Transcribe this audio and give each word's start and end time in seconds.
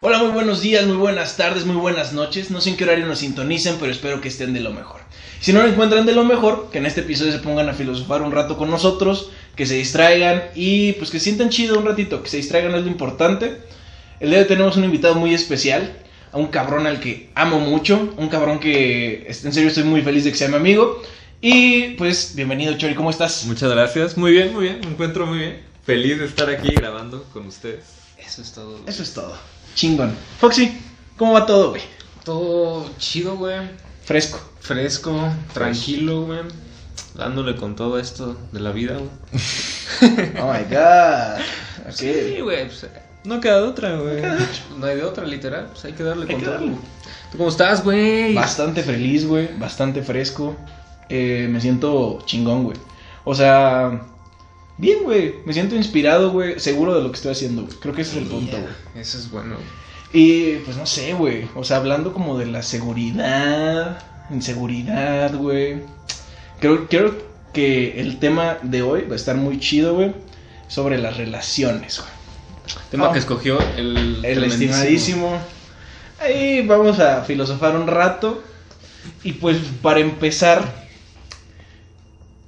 Hola, 0.00 0.18
muy 0.18 0.30
buenos 0.30 0.60
días, 0.60 0.86
muy 0.86 0.96
buenas 0.96 1.36
tardes, 1.36 1.66
muy 1.66 1.74
buenas 1.74 2.12
noches. 2.12 2.52
No 2.52 2.60
sé 2.60 2.70
en 2.70 2.76
qué 2.76 2.84
horario 2.84 3.04
nos 3.04 3.18
sintonicen, 3.18 3.78
pero 3.80 3.90
espero 3.90 4.20
que 4.20 4.28
estén 4.28 4.54
de 4.54 4.60
lo 4.60 4.70
mejor. 4.70 5.00
Si 5.40 5.52
no 5.52 5.60
lo 5.60 5.66
encuentran 5.66 6.06
de 6.06 6.12
lo 6.12 6.22
mejor, 6.22 6.70
que 6.70 6.78
en 6.78 6.86
este 6.86 7.00
episodio 7.00 7.32
se 7.32 7.40
pongan 7.40 7.68
a 7.68 7.74
filosofar 7.74 8.22
un 8.22 8.30
rato 8.30 8.56
con 8.56 8.70
nosotros, 8.70 9.30
que 9.56 9.66
se 9.66 9.74
distraigan 9.74 10.44
y 10.54 10.92
pues 10.92 11.10
que 11.10 11.18
sientan 11.18 11.48
chido 11.48 11.80
un 11.80 11.84
ratito, 11.84 12.22
que 12.22 12.28
se 12.28 12.36
distraigan 12.36 12.76
es 12.76 12.82
lo 12.82 12.86
importante. 12.86 13.56
El 14.20 14.28
día 14.30 14.38
de 14.38 14.44
hoy 14.44 14.48
tenemos 14.48 14.76
un 14.76 14.84
invitado 14.84 15.16
muy 15.16 15.34
especial, 15.34 15.98
a 16.30 16.38
un 16.38 16.46
cabrón 16.46 16.86
al 16.86 17.00
que 17.00 17.30
amo 17.34 17.58
mucho, 17.58 18.14
un 18.18 18.28
cabrón 18.28 18.60
que 18.60 19.26
en 19.26 19.52
serio 19.52 19.66
estoy 19.66 19.82
muy 19.82 20.02
feliz 20.02 20.22
de 20.22 20.30
que 20.30 20.36
sea 20.36 20.46
mi 20.46 20.54
amigo. 20.54 21.02
Y 21.40 21.94
pues 21.94 22.36
bienvenido 22.36 22.78
Chori, 22.78 22.94
¿cómo 22.94 23.10
estás? 23.10 23.46
Muchas 23.46 23.68
gracias, 23.68 24.16
muy 24.16 24.30
bien, 24.30 24.54
muy 24.54 24.66
bien, 24.66 24.78
me 24.80 24.92
encuentro 24.92 25.26
muy 25.26 25.38
bien. 25.38 25.60
Feliz 25.84 26.20
de 26.20 26.26
estar 26.26 26.48
aquí 26.50 26.68
grabando 26.68 27.24
con 27.32 27.48
ustedes. 27.48 27.82
Eso 28.16 28.42
es 28.42 28.52
todo. 28.52 28.78
Eso 28.86 29.02
es 29.02 29.12
todo. 29.12 29.57
Chingón. 29.74 30.14
Foxy, 30.40 30.76
¿cómo 31.16 31.32
va 31.32 31.46
todo, 31.46 31.70
güey? 31.70 31.82
Todo 32.24 32.90
chido, 32.98 33.36
güey. 33.36 33.70
Fresco. 34.04 34.40
Fresco, 34.60 35.16
tranquilo, 35.52 36.22
güey. 36.26 36.40
Dándole 37.14 37.56
con 37.56 37.74
todo 37.74 37.98
esto 37.98 38.36
de 38.52 38.60
la 38.60 38.70
vida, 38.72 38.94
güey. 38.94 39.10
Oh 40.40 40.52
my 40.52 40.62
god. 40.70 41.42
Sí, 41.90 42.38
güey. 42.42 42.66
pues, 42.66 42.86
No 43.24 43.40
queda 43.40 43.56
de 43.62 43.66
otra, 43.68 43.96
güey. 43.96 44.22
no 44.78 44.86
hay 44.86 44.96
de 44.96 45.04
otra, 45.04 45.24
literal. 45.26 45.66
Pues 45.72 45.84
hay 45.84 45.92
que 45.92 46.02
darle 46.04 46.26
Hay 46.28 46.32
con 46.32 46.38
que 46.40 46.44
todo. 46.44 46.54
darle. 46.54 46.72
¿Tú 47.32 47.38
cómo 47.38 47.48
estás, 47.50 47.82
güey? 47.82 48.34
Bastante 48.34 48.82
feliz, 48.82 49.26
güey. 49.26 49.48
Bastante 49.58 50.02
fresco. 50.02 50.56
Eh, 51.08 51.48
me 51.50 51.60
siento 51.60 52.20
chingón, 52.26 52.64
güey. 52.64 52.76
O 53.24 53.34
sea, 53.34 54.00
bien, 54.78 55.02
güey. 55.02 55.34
Me 55.44 55.52
siento 55.52 55.76
inspirado, 55.76 56.30
güey. 56.30 56.58
Seguro 56.58 56.94
de 56.94 57.02
lo 57.02 57.10
que 57.10 57.16
estoy 57.16 57.32
haciendo, 57.32 57.62
güey. 57.62 57.74
Creo 57.78 57.94
que 57.94 58.02
ese 58.02 58.12
es 58.12 58.16
el 58.18 58.28
punto, 58.28 58.56
güey. 58.56 58.72
Eso 58.94 59.18
es 59.18 59.30
bueno. 59.30 59.56
Y 60.12 60.56
pues 60.58 60.76
no 60.76 60.86
sé, 60.86 61.12
güey. 61.12 61.46
O 61.54 61.64
sea, 61.64 61.78
hablando 61.78 62.12
como 62.12 62.38
de 62.38 62.46
la 62.46 62.62
seguridad, 62.62 64.02
inseguridad, 64.30 65.34
güey. 65.34 65.82
Creo, 66.60 66.88
creo 66.88 67.14
que 67.52 68.00
el 68.00 68.18
tema 68.18 68.58
de 68.62 68.82
hoy 68.82 69.02
va 69.02 69.12
a 69.12 69.16
estar 69.16 69.36
muy 69.36 69.60
chido, 69.60 69.94
güey. 69.94 70.14
Sobre 70.68 70.98
las 70.98 71.16
relaciones, 71.16 71.98
güey. 71.98 72.18
Tema 72.90 73.12
que 73.12 73.18
escogió 73.18 73.58
el, 73.76 74.24
El 74.24 74.44
estimadísimo. 74.44 75.38
Ahí 76.20 76.66
vamos 76.66 76.98
a 77.00 77.22
filosofar 77.22 77.76
un 77.76 77.86
rato. 77.86 78.42
Y 79.22 79.32
pues 79.32 79.58
para 79.82 80.00
empezar, 80.00 80.87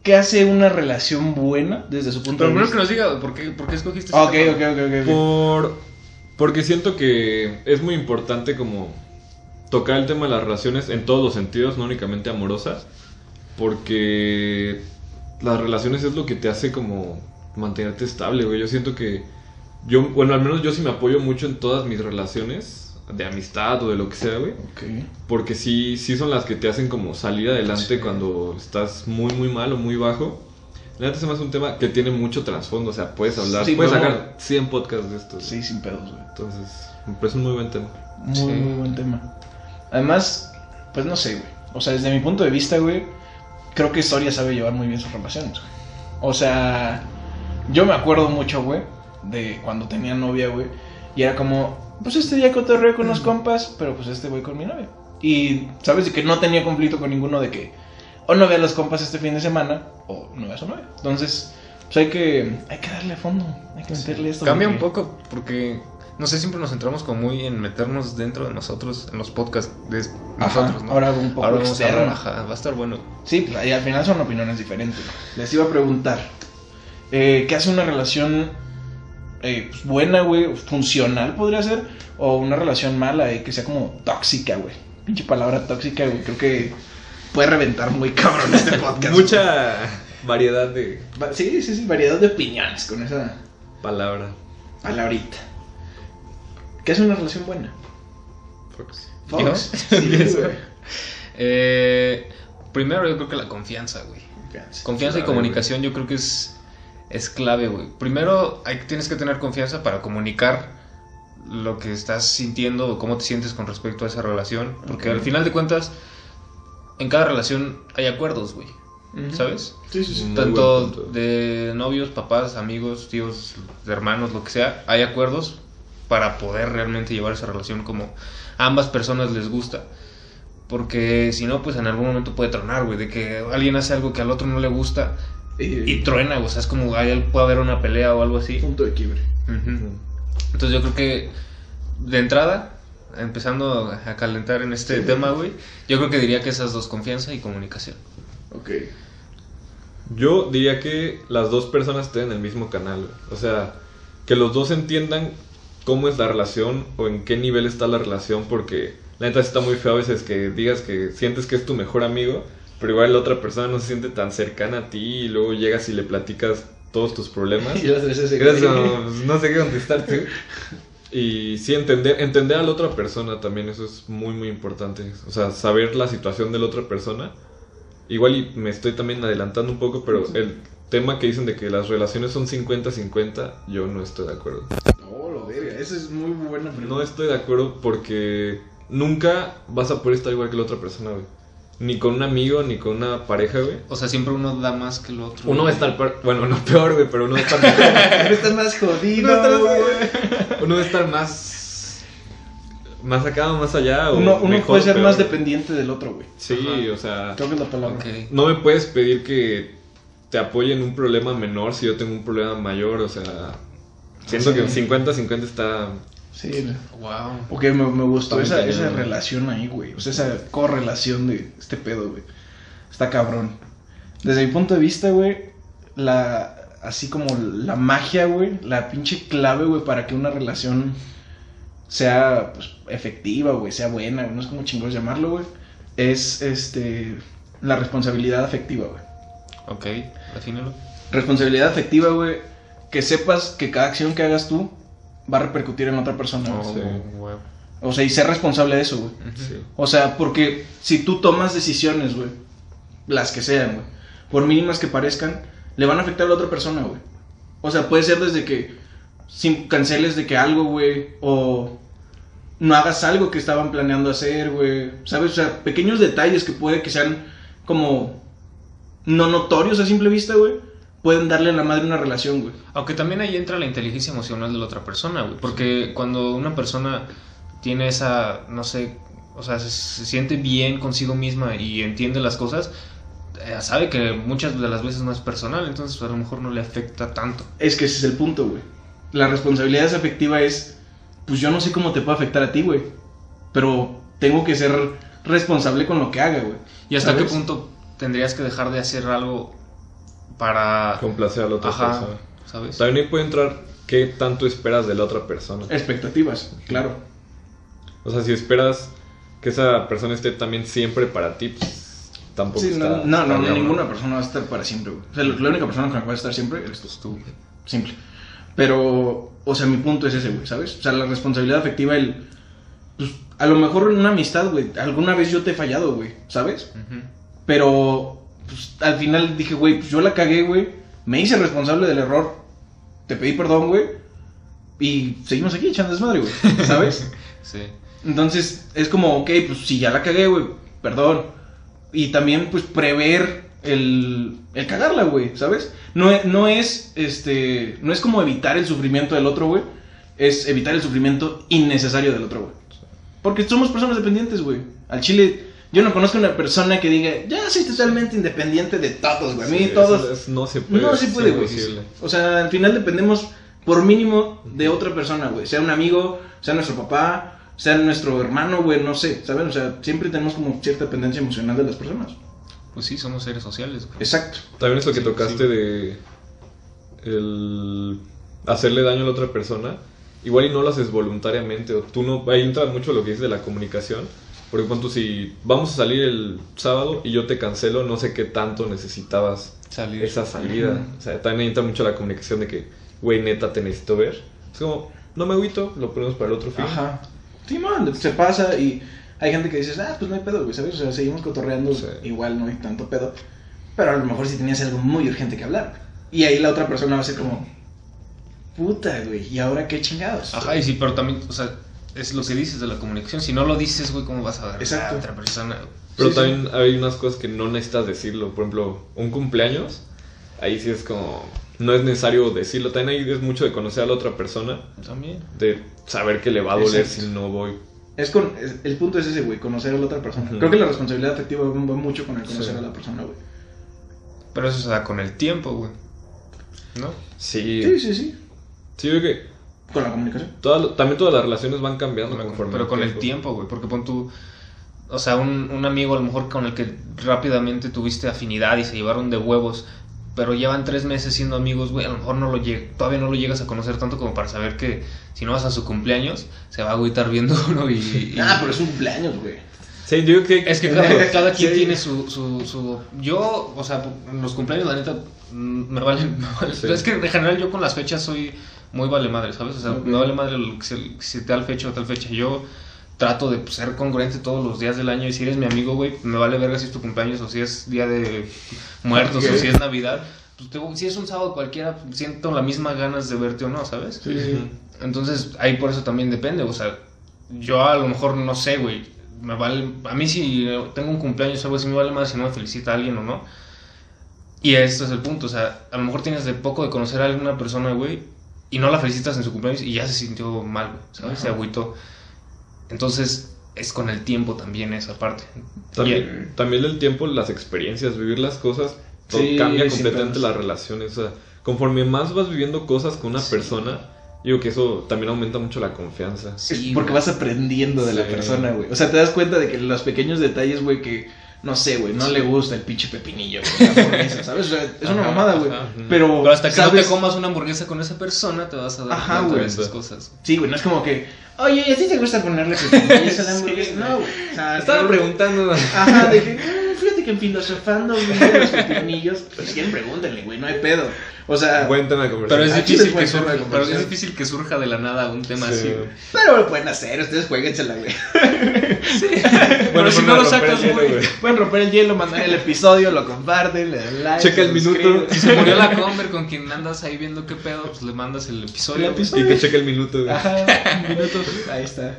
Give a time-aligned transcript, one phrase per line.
[0.03, 2.79] ¿qué hace una relación buena desde su punto Pero de primero que vista?
[2.79, 4.73] nos diga, ¿por qué, por qué escogiste Ok, este ok, tema?
[4.73, 4.93] ok, ok.
[5.03, 5.05] ok.
[5.05, 5.85] Por...
[6.37, 8.95] Porque siento que es muy importante como
[9.71, 12.87] tocar el tema de las relaciones en todos los sentidos, no únicamente amorosas,
[13.57, 14.83] porque
[15.41, 17.21] las relaciones es lo que te hace como
[17.57, 18.61] mantenerte estable, güey.
[18.61, 19.25] Yo siento que
[19.87, 23.83] yo, bueno, al menos yo sí me apoyo mucho en todas mis relaciones de amistad
[23.83, 24.53] o de lo que sea, güey.
[24.53, 25.05] Ok.
[25.27, 29.49] Porque sí, sí son las que te hacen como salir adelante cuando estás muy, muy
[29.49, 30.41] mal o muy bajo.
[30.99, 33.65] La neta se me hace un tema que tiene mucho trasfondo, o sea, puedes hablar,
[33.65, 35.37] Sí, puedes sacar 100 podcasts de esto.
[35.37, 35.47] güey.
[35.47, 36.23] Sí, sin pedos, güey.
[36.29, 37.89] Entonces, me parece un muy buen tema.
[38.19, 38.43] Muy, Sí.
[38.45, 39.21] muy buen tema.
[39.91, 40.53] Además,
[40.93, 41.47] pues no sé, güey.
[41.73, 43.05] O sea, desde mi punto de vista, güey,
[43.75, 45.71] creo que Soria sabe llevar muy bien sus relaciones, güey.
[46.21, 47.03] O sea,
[47.73, 48.83] yo me acuerdo mucho, güey,
[49.23, 50.67] de cuando tenía novia, güey.
[51.17, 54.57] Y era como, pues este día cotorreo con los compas, pero pues este voy con
[54.59, 54.89] mi novia.
[55.23, 56.07] Y, ¿sabes?
[56.07, 57.73] De que no tenía conflicto con ninguno de que
[58.27, 60.67] o no vea a los compas este fin de semana o no vea a su
[60.67, 60.85] novia.
[60.97, 61.53] Entonces,
[61.87, 63.45] pues hay que, hay que darle a fondo,
[63.77, 64.45] hay que meterle esto.
[64.45, 65.81] Cambia un poco porque,
[66.19, 69.73] no sé, siempre nos centramos como muy en meternos dentro de nosotros, en los podcasts
[69.91, 70.01] de
[70.39, 70.93] Ajá, nosotros, ¿no?
[70.93, 72.13] ahora un poco Ahora vamos a externo.
[72.13, 72.97] ajá, va a estar bueno.
[73.25, 75.01] Sí, pues, y al final son opiniones diferentes.
[75.37, 76.21] Les iba a preguntar,
[77.13, 78.53] eh, ¿qué hace una relación
[79.43, 80.55] eh, pues, buena, güey?
[80.57, 81.83] ¿Funcional podría ser?
[82.19, 84.75] ¿O una relación mala, eh, que sea como tóxica, güey?
[85.07, 86.23] Pinche palabra tóxica, güey.
[86.23, 86.73] Creo que
[87.33, 89.15] puede reventar muy cabrón este podcast.
[89.15, 89.77] Mucha
[90.25, 91.01] variedad de
[91.33, 93.37] Sí, sí, sí, variedad de opiniones con esa
[93.83, 94.31] palabra.
[94.83, 95.39] palabrita.
[96.85, 97.73] ¿Qué hace una relación buena?
[98.77, 99.11] Fox.
[99.29, 99.71] Fox.
[99.89, 100.19] Sí.
[101.43, 102.29] Eh,
[102.73, 104.21] primero yo creo que la confianza, güey.
[104.43, 104.85] Confianza.
[104.85, 106.60] Confianza y comunicación yo creo que es,
[107.11, 107.89] es clave, güey.
[107.99, 110.81] Primero hay, tienes que tener confianza para comunicar
[111.51, 114.77] lo que estás sintiendo o cómo te sientes con respecto a esa relación.
[114.87, 115.91] Porque al final de cuentas,
[116.99, 118.69] en cada relación hay acuerdos, güey.
[119.33, 119.75] ¿Sabes?
[119.91, 120.35] Sí, sí, sí.
[120.37, 123.57] Tanto de novios, papás, amigos, tíos,
[123.89, 125.59] hermanos, lo que sea, hay acuerdos
[126.07, 128.15] para poder realmente llevar esa relación como
[128.57, 129.83] a ambas personas les gusta.
[130.69, 134.13] Porque si no, pues en algún momento puede tronar, güey, de que alguien hace algo
[134.13, 135.17] que al otro no le gusta
[135.61, 138.59] Y, y truena, o sea, es como ahí puede haber una pelea o algo así.
[138.59, 139.21] punto de quiebre.
[140.53, 141.29] Entonces yo creo que
[142.01, 142.79] de entrada,
[143.19, 145.07] empezando a calentar en este Sí.
[145.07, 145.53] tema, güey,
[145.89, 147.97] yo creo que diría que esas dos, confianza y comunicación.
[148.53, 148.71] Ok.
[150.17, 153.01] Yo diría que las dos personas estén en el mismo canal.
[153.01, 153.13] güey.
[153.31, 153.75] O sea,
[154.27, 155.31] que los dos entiendan
[155.85, 159.61] cómo es la relación o en qué nivel está la relación, porque la neta está
[159.61, 162.45] muy feo a veces que digas que sientes que es tu mejor amigo,
[162.81, 165.89] pero igual la otra persona no se siente tan cercana a ti y luego llegas
[165.89, 167.81] y le platicas todos tus problemas.
[167.85, 170.27] Y las veces Gracias, no, pues, no sé qué contestarte.
[171.13, 175.13] Y sí, entender, entender a la otra persona también, eso es muy, muy importante.
[175.27, 177.33] O sea, saber la situación de la otra persona.
[178.09, 181.69] Igual y me estoy también adelantando un poco, pero el tema que dicen de que
[181.69, 184.67] las relaciones son 50-50, yo no estoy de acuerdo.
[185.01, 185.81] No, lo verga.
[185.81, 186.95] Esa es muy buena pregunta.
[186.95, 191.11] No estoy de acuerdo porque nunca vas a poder estar igual que la otra persona,
[191.11, 191.25] güey.
[191.81, 193.79] Ni con un amigo, ni con una pareja, güey.
[193.89, 195.51] O sea, siempre uno da más que el otro.
[195.51, 197.59] Uno va a estar, bueno, no peor, güey, pero uno va a estar
[198.23, 199.81] Pero está más jodido, No, no, güey.
[200.63, 201.57] uno debe estar más
[203.03, 205.07] más acá o más allá Uno, uno mejor, puede ser peor.
[205.07, 206.27] más dependiente del otro, güey.
[206.37, 206.93] sí Ajá.
[206.93, 207.97] o sea Creo que es la palabra.
[207.97, 208.05] Ok.
[208.31, 209.75] no me puedes pedir que
[210.29, 213.55] te apoye en un problema menor si yo tengo un problema mayor o sea
[214.27, 214.57] siento Sí.
[214.57, 215.89] que 50-50 está
[216.41, 217.47] Sí, Wow.
[217.51, 219.93] porque me, me gustó esa, esa relación ahí, güey.
[219.95, 222.23] O sea, esa correlación de este pedo, güey.
[222.91, 223.51] Está cabrón.
[224.23, 225.51] Desde mi punto de vista, güey,
[225.97, 226.57] la.
[226.83, 230.95] Así como la magia, güey, la pinche clave, güey, para que una relación
[231.89, 235.45] sea pues, efectiva, güey, sea buena, no es como chingados llamarlo, güey,
[235.99, 237.19] es este
[237.61, 239.03] la responsabilidad afectiva, güey.
[239.69, 240.73] Ok, defínelo.
[241.13, 242.39] Responsabilidad afectiva, güey,
[242.91, 244.71] que sepas que cada acción que hagas tú
[245.33, 246.51] va a repercutir en otra persona.
[246.53, 246.81] Oh, sí.
[247.19, 247.39] wow.
[247.83, 249.13] O sea, y ser responsable de eso, güey.
[249.35, 249.57] Sí.
[249.77, 252.29] O sea, porque si tú tomas decisiones, güey,
[253.07, 253.87] las que sean, güey,
[254.31, 255.43] por mínimas que parezcan,
[255.77, 257.01] le van a afectar a la otra persona, güey.
[257.63, 258.75] O sea, puede ser desde que
[259.29, 261.79] sin canceles de que algo, güey, o
[262.59, 264.91] no hagas algo que estaban planeando hacer, güey.
[265.05, 265.33] ¿Sabes?
[265.33, 267.25] O sea, pequeños detalles que puede que sean
[267.65, 268.21] como
[269.07, 270.55] no notorios a simple vista, güey,
[271.03, 272.55] pueden darle a la madre una relación, güey.
[272.75, 275.37] Aunque también ahí entra la inteligencia emocional de la otra persona, güey.
[275.39, 277.07] Porque cuando una persona
[277.63, 278.97] tiene esa, no sé,
[279.37, 282.71] o sea, se, se siente bien consigo misma y entiende las cosas,
[283.47, 286.51] eh, sabe que muchas de las veces no es personal, entonces a lo mejor no
[286.51, 287.45] le afecta tanto.
[287.59, 288.63] Es que ese es el punto, güey.
[289.13, 290.79] La responsabilidad afectiva es,
[291.27, 292.83] pues yo no sé cómo te puede afectar a ti, güey.
[293.53, 294.73] Pero tengo que ser
[295.25, 296.57] responsable con lo que haga, güey.
[296.89, 297.25] ¿Y hasta ¿Sabes?
[297.25, 299.55] qué punto tendrías que dejar de hacer algo
[300.41, 300.97] para...
[301.01, 302.17] Complacer a la otra Ajá, persona.
[302.47, 302.79] ¿sabes?
[302.79, 305.67] También ahí puede entrar qué tanto esperas de la otra persona.
[305.71, 306.97] Expectativas, claro.
[308.03, 308.91] O sea, si esperas
[309.41, 313.03] que esa persona esté también siempre para ti, pues tampoco Sí, está.
[313.05, 315.05] no, no, no, ninguna persona va a estar para siempre, güey.
[315.11, 317.19] O sea, la única persona con la que va a estar siempre eres tú.
[317.19, 317.35] Pues.
[317.67, 317.95] Simple.
[318.57, 320.77] Pero, o sea, mi punto es ese, güey, ¿sabes?
[320.79, 322.27] O sea, la responsabilidad afectiva, el.
[322.97, 326.15] Pues, a lo mejor en una amistad, güey, alguna vez yo te he fallado, güey,
[326.29, 326.73] ¿sabes?
[327.47, 328.20] Pero,
[328.51, 330.69] pues, al final dije, güey, pues yo la cagué, güey.
[331.07, 332.35] Me hice responsable del error.
[333.07, 333.85] Te pedí perdón, güey.
[334.79, 336.33] Y seguimos aquí echando desmadre, güey,
[336.67, 337.11] ¿sabes?
[337.43, 337.61] Sí.
[338.05, 340.45] Entonces, es como, ok, pues si ya la cagué, güey,
[340.83, 341.23] perdón.
[341.93, 345.73] Y también, pues, prever el, el cagarla, güey, ¿sabes?
[345.95, 349.63] No, e- no es, este, no es como evitar el sufrimiento del otro, güey.
[350.19, 352.53] Es evitar el sufrimiento innecesario del otro, güey.
[353.23, 354.59] Porque somos personas dependientes, güey.
[354.89, 359.37] Al chile, yo no conozco una persona que diga, ya soy totalmente independiente de todos,
[359.37, 359.47] güey.
[359.49, 360.11] A mí Sí, todos...
[360.11, 360.83] es- no se puede.
[360.83, 361.47] No se puede, es güey.
[361.49, 361.83] imposible.
[362.03, 363.29] O sea, al final dependemos
[363.65, 365.47] por mínimo de otra persona, güey.
[365.47, 369.49] Sea un amigo, sea nuestro papá, sea nuestro hermano, güey, no sé, ¿saben?
[369.49, 372.13] O sea, siempre tenemos como cierta dependencia emocional de las personas.
[372.75, 373.99] Pues sí, somos seres sociales, güey.
[374.01, 374.39] Exacto.
[374.59, 375.49] También esto que Sí, tocaste sí.
[375.49, 375.97] de
[377.05, 377.99] el
[378.47, 379.77] hacerle daño a la otra persona,
[380.25, 383.23] igual y no lo haces voluntariamente, o tú no, ahí entra mucho lo que dices
[383.23, 384.07] de la comunicación,
[384.51, 388.25] porque cuando si vamos a salir el sábado y yo te cancelo, no sé qué
[388.25, 390.03] tanto necesitabas Salir.
[390.03, 390.99] esa salida, Ujú.
[390.99, 392.69] o sea, también entra mucho la comunicación de que,
[393.01, 394.21] güey, neta, te necesito ver,
[394.53, 396.65] es como, no me agüito, lo ponemos para el otro fin.
[396.65, 397.01] Ajá.
[397.47, 398.83] Sí, man, se pasa y
[399.19, 400.75] hay gente que dices, ah, pues no hay pedo, güey, ¿sabes?
[400.75, 401.87] O sea, seguimos cotorreando, Sí.
[402.05, 403.15] igual no hay tanto pedo.
[403.77, 405.81] Pero a lo mejor si tenías algo muy urgente que hablar.
[406.11, 407.47] Y ahí la otra persona va a ser como,
[408.57, 410.35] puta, güey, ¿y ahora qué chingados?
[410.35, 411.51] Ajá, y sí, pero también, o sea,
[411.95, 413.21] es lo que dices de la comunicación.
[413.21, 414.97] Si no lo dices, güey, ¿cómo vas a ver Exacto.
[414.97, 415.57] a otra persona?
[415.97, 418.31] Pero Sí, también hay unas cosas que no necesitas decirlo.
[418.35, 419.83] Por ejemplo, un cumpleaños,
[420.41, 421.29] ahí sí es como.
[421.59, 422.73] No es necesario decirlo.
[422.73, 425.19] También ahí es mucho de conocer a la otra persona, También.
[425.39, 427.03] de saber que le va a doler Exacto.
[427.03, 427.53] si no voy.
[427.99, 430.31] Es con, es- el punto es ese, güey, conocer a la otra persona.
[430.31, 432.59] Creo que la responsabilidad afectiva va va mucho con el conocer Sí.
[432.59, 433.17] a la persona, güey.
[434.33, 435.71] Pero eso se da con el tiempo, güey.
[436.81, 436.93] ¿No?
[437.19, 437.63] Sí.
[437.65, 438.15] Sí, sí, sí.
[438.79, 439.30] Sí, yo creo que
[439.73, 440.31] Con la comunicación.
[440.77, 442.53] también todas las relaciones van cambiando Pero, conforme.
[442.53, 443.47] pero con el tiempo, güey.
[443.49, 444.11] Porque pon tú.
[444.89, 446.75] O sea, un, un amigo a lo mejor con el que
[447.05, 449.67] rápidamente tuviste afinidad y se llevaron de huevos.
[450.17, 451.87] Pero llevan tres meses siendo amigos, güey.
[451.87, 452.43] A lo mejor no lo
[452.77, 454.83] todavía no lo llegas a conocer tanto como para saber que
[455.15, 457.75] si no vas a su cumpleaños, se va a agüitar viendo uno y.
[457.75, 459.37] y- Ah, pero es un cumpleaños, güey.
[459.87, 460.51] Sí, yo creo que.
[460.51, 461.59] Es que cada, cada quien Sí.
[461.59, 464.97] tiene su, su, su- Yo, o sea, en los cumpleaños, la neta,
[465.33, 466.03] mm, me vale.
[466.41, 466.67] me Sí.
[466.73, 468.33] Es que en general yo con las fechas soy
[468.73, 469.57] muy vale madre, ¿sabes?
[469.57, 469.87] O sea, Ok.
[469.87, 472.09] me vale madre lo que se, si tal fecha o tal fecha.
[472.11, 472.45] Yo
[472.97, 475.75] trato de pues, ser congruente todos los días del año y si eres mi amigo,
[475.75, 478.31] güey, me vale verga si es tu cumpleaños o si es día de
[478.85, 480.05] muertos o si es Navidad.
[480.37, 483.65] Pues, te- si es un sábado cualquiera, siento las mismas ganas de verte o no,
[483.65, 484.01] ¿sabes?
[484.03, 484.51] Sí, sí.
[484.81, 486.79] Entonces, ahí por eso también depende, o sea,
[487.29, 488.87] yo a lo mejor no sé, güey,
[489.21, 492.17] me vale, a mí si tengo un cumpleaños o algo así, me vale más si
[492.17, 493.23] no me felicita alguien o no.
[494.43, 497.03] Y este es el punto, o sea, a lo mejor tienes de poco de conocer
[497.03, 498.01] a alguna persona, güey,
[498.51, 501.19] y no la felicitas en su cumpleaños y ya se sintió mal, güey, ¿sabes?
[501.21, 501.75] Se agüitó.
[502.69, 505.25] Entonces, es con el tiempo también esa parte.
[505.75, 508.77] También, también el tiempo, las experiencias, vivir las cosas,
[509.09, 510.97] todo Sí, cambia completamente las relaciones.
[510.99, 513.31] O sea, conforme más vas viviendo cosas con una Sí.
[513.31, 513.81] persona,
[514.23, 516.37] Digo que eso también aumenta mucho la confianza.
[516.37, 517.01] Sí, porque güey.
[517.01, 518.71] vas aprendiendo de la persona, güey.
[518.71, 521.09] O sea, te das cuenta de que los pequeños detalles, güey, que
[521.43, 524.47] no sé, güey, no le gusta el pinche pepinillo, güey, la hamburguesa, ¿sabes?
[524.47, 525.51] O sea, es una mamada, güey.
[525.89, 526.85] Pero, Pero hasta que no ¿sabes?
[526.85, 529.69] te comas una hamburguesa con esa persona, te vas a dar Ajá, cuenta de esas
[529.69, 530.11] cosas.
[530.23, 531.07] Sí, güey, no es como que,
[531.39, 533.71] oye, ¿y a ti te gusta ponerle pepinillos a la hamburguesa?
[533.71, 534.09] Sí, no, güey.
[534.33, 535.53] O sea, Estaba preguntando.
[535.53, 539.71] Ajá, de que, "Mm, fíjate que en filosofando, güey, de los pepinillos, pues si quieren
[539.73, 540.85] pregúntenle, güey, no hay pedo.
[541.27, 542.59] O sea, Buen tema de Pero conversación.
[542.59, 545.47] es, Aquí difícil que surja, pero es difícil que surja de la nada un tema
[545.47, 545.53] Sí.
[545.53, 545.89] así, güey.
[546.13, 547.95] pero lo pueden hacer, ustedes jueguensela, güey.
[548.13, 548.81] Pero
[549.93, 550.91] si pues no lo sacas, hielo, güey.
[551.21, 554.23] Pueden romper el hielo, mandar el episodio, lo comparten, le dan like.
[554.29, 555.07] Checa el minuto.
[555.11, 558.29] Si se murió la Conver con quien andas ahí viendo qué pedo, pues le mandas
[558.29, 558.87] el episodio.
[558.87, 559.25] El episodio.
[559.25, 559.99] Y que cheque el minuto.
[559.99, 560.11] güey.
[560.11, 560.37] Ajá,
[560.83, 561.19] un minuto.
[561.53, 561.97] Ahí está.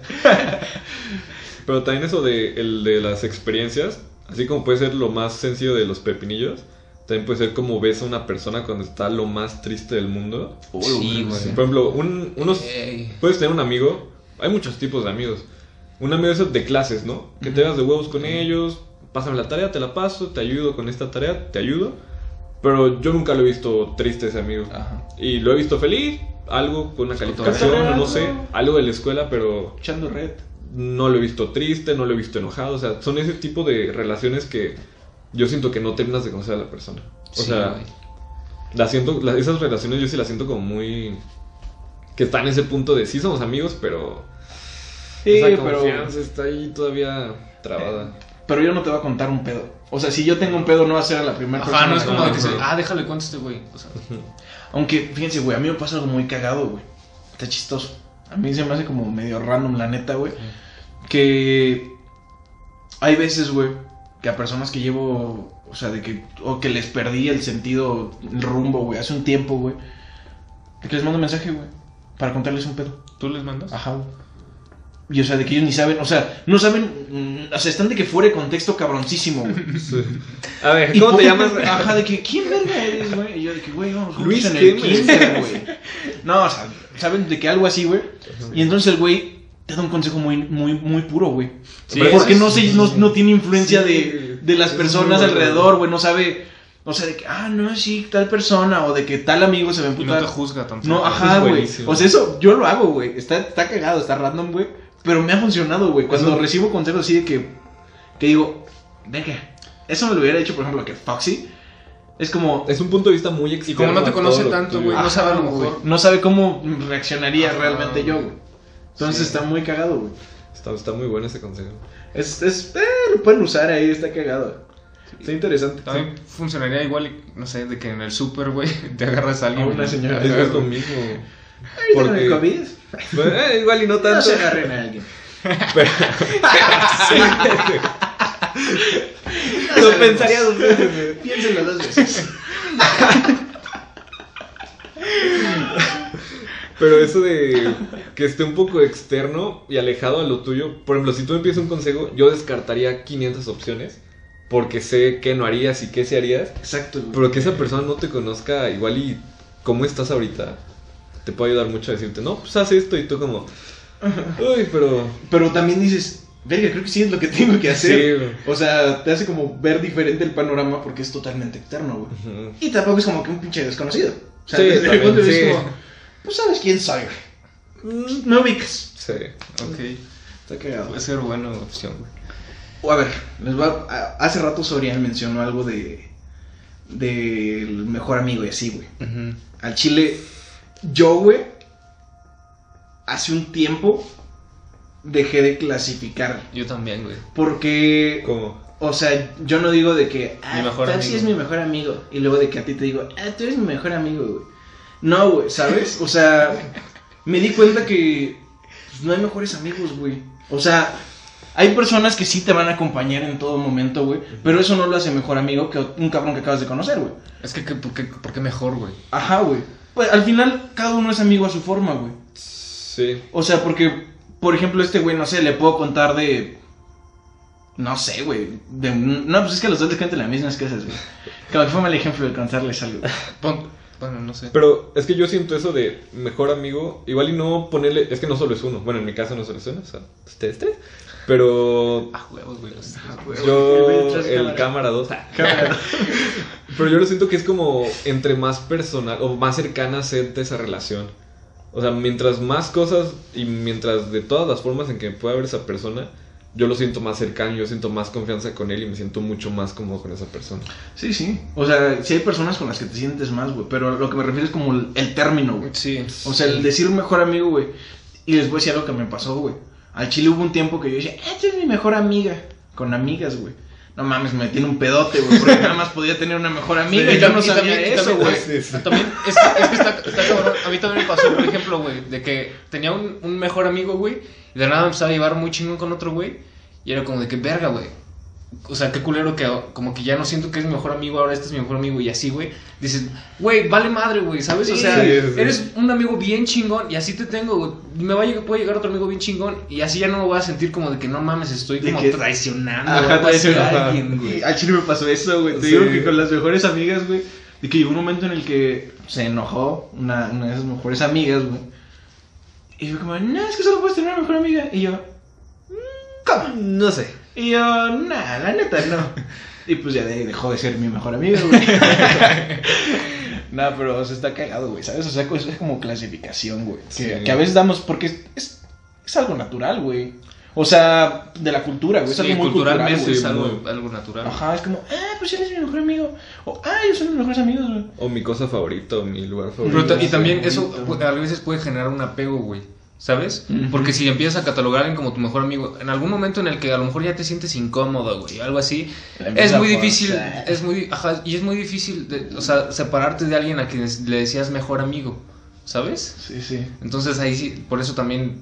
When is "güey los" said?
242.59-242.95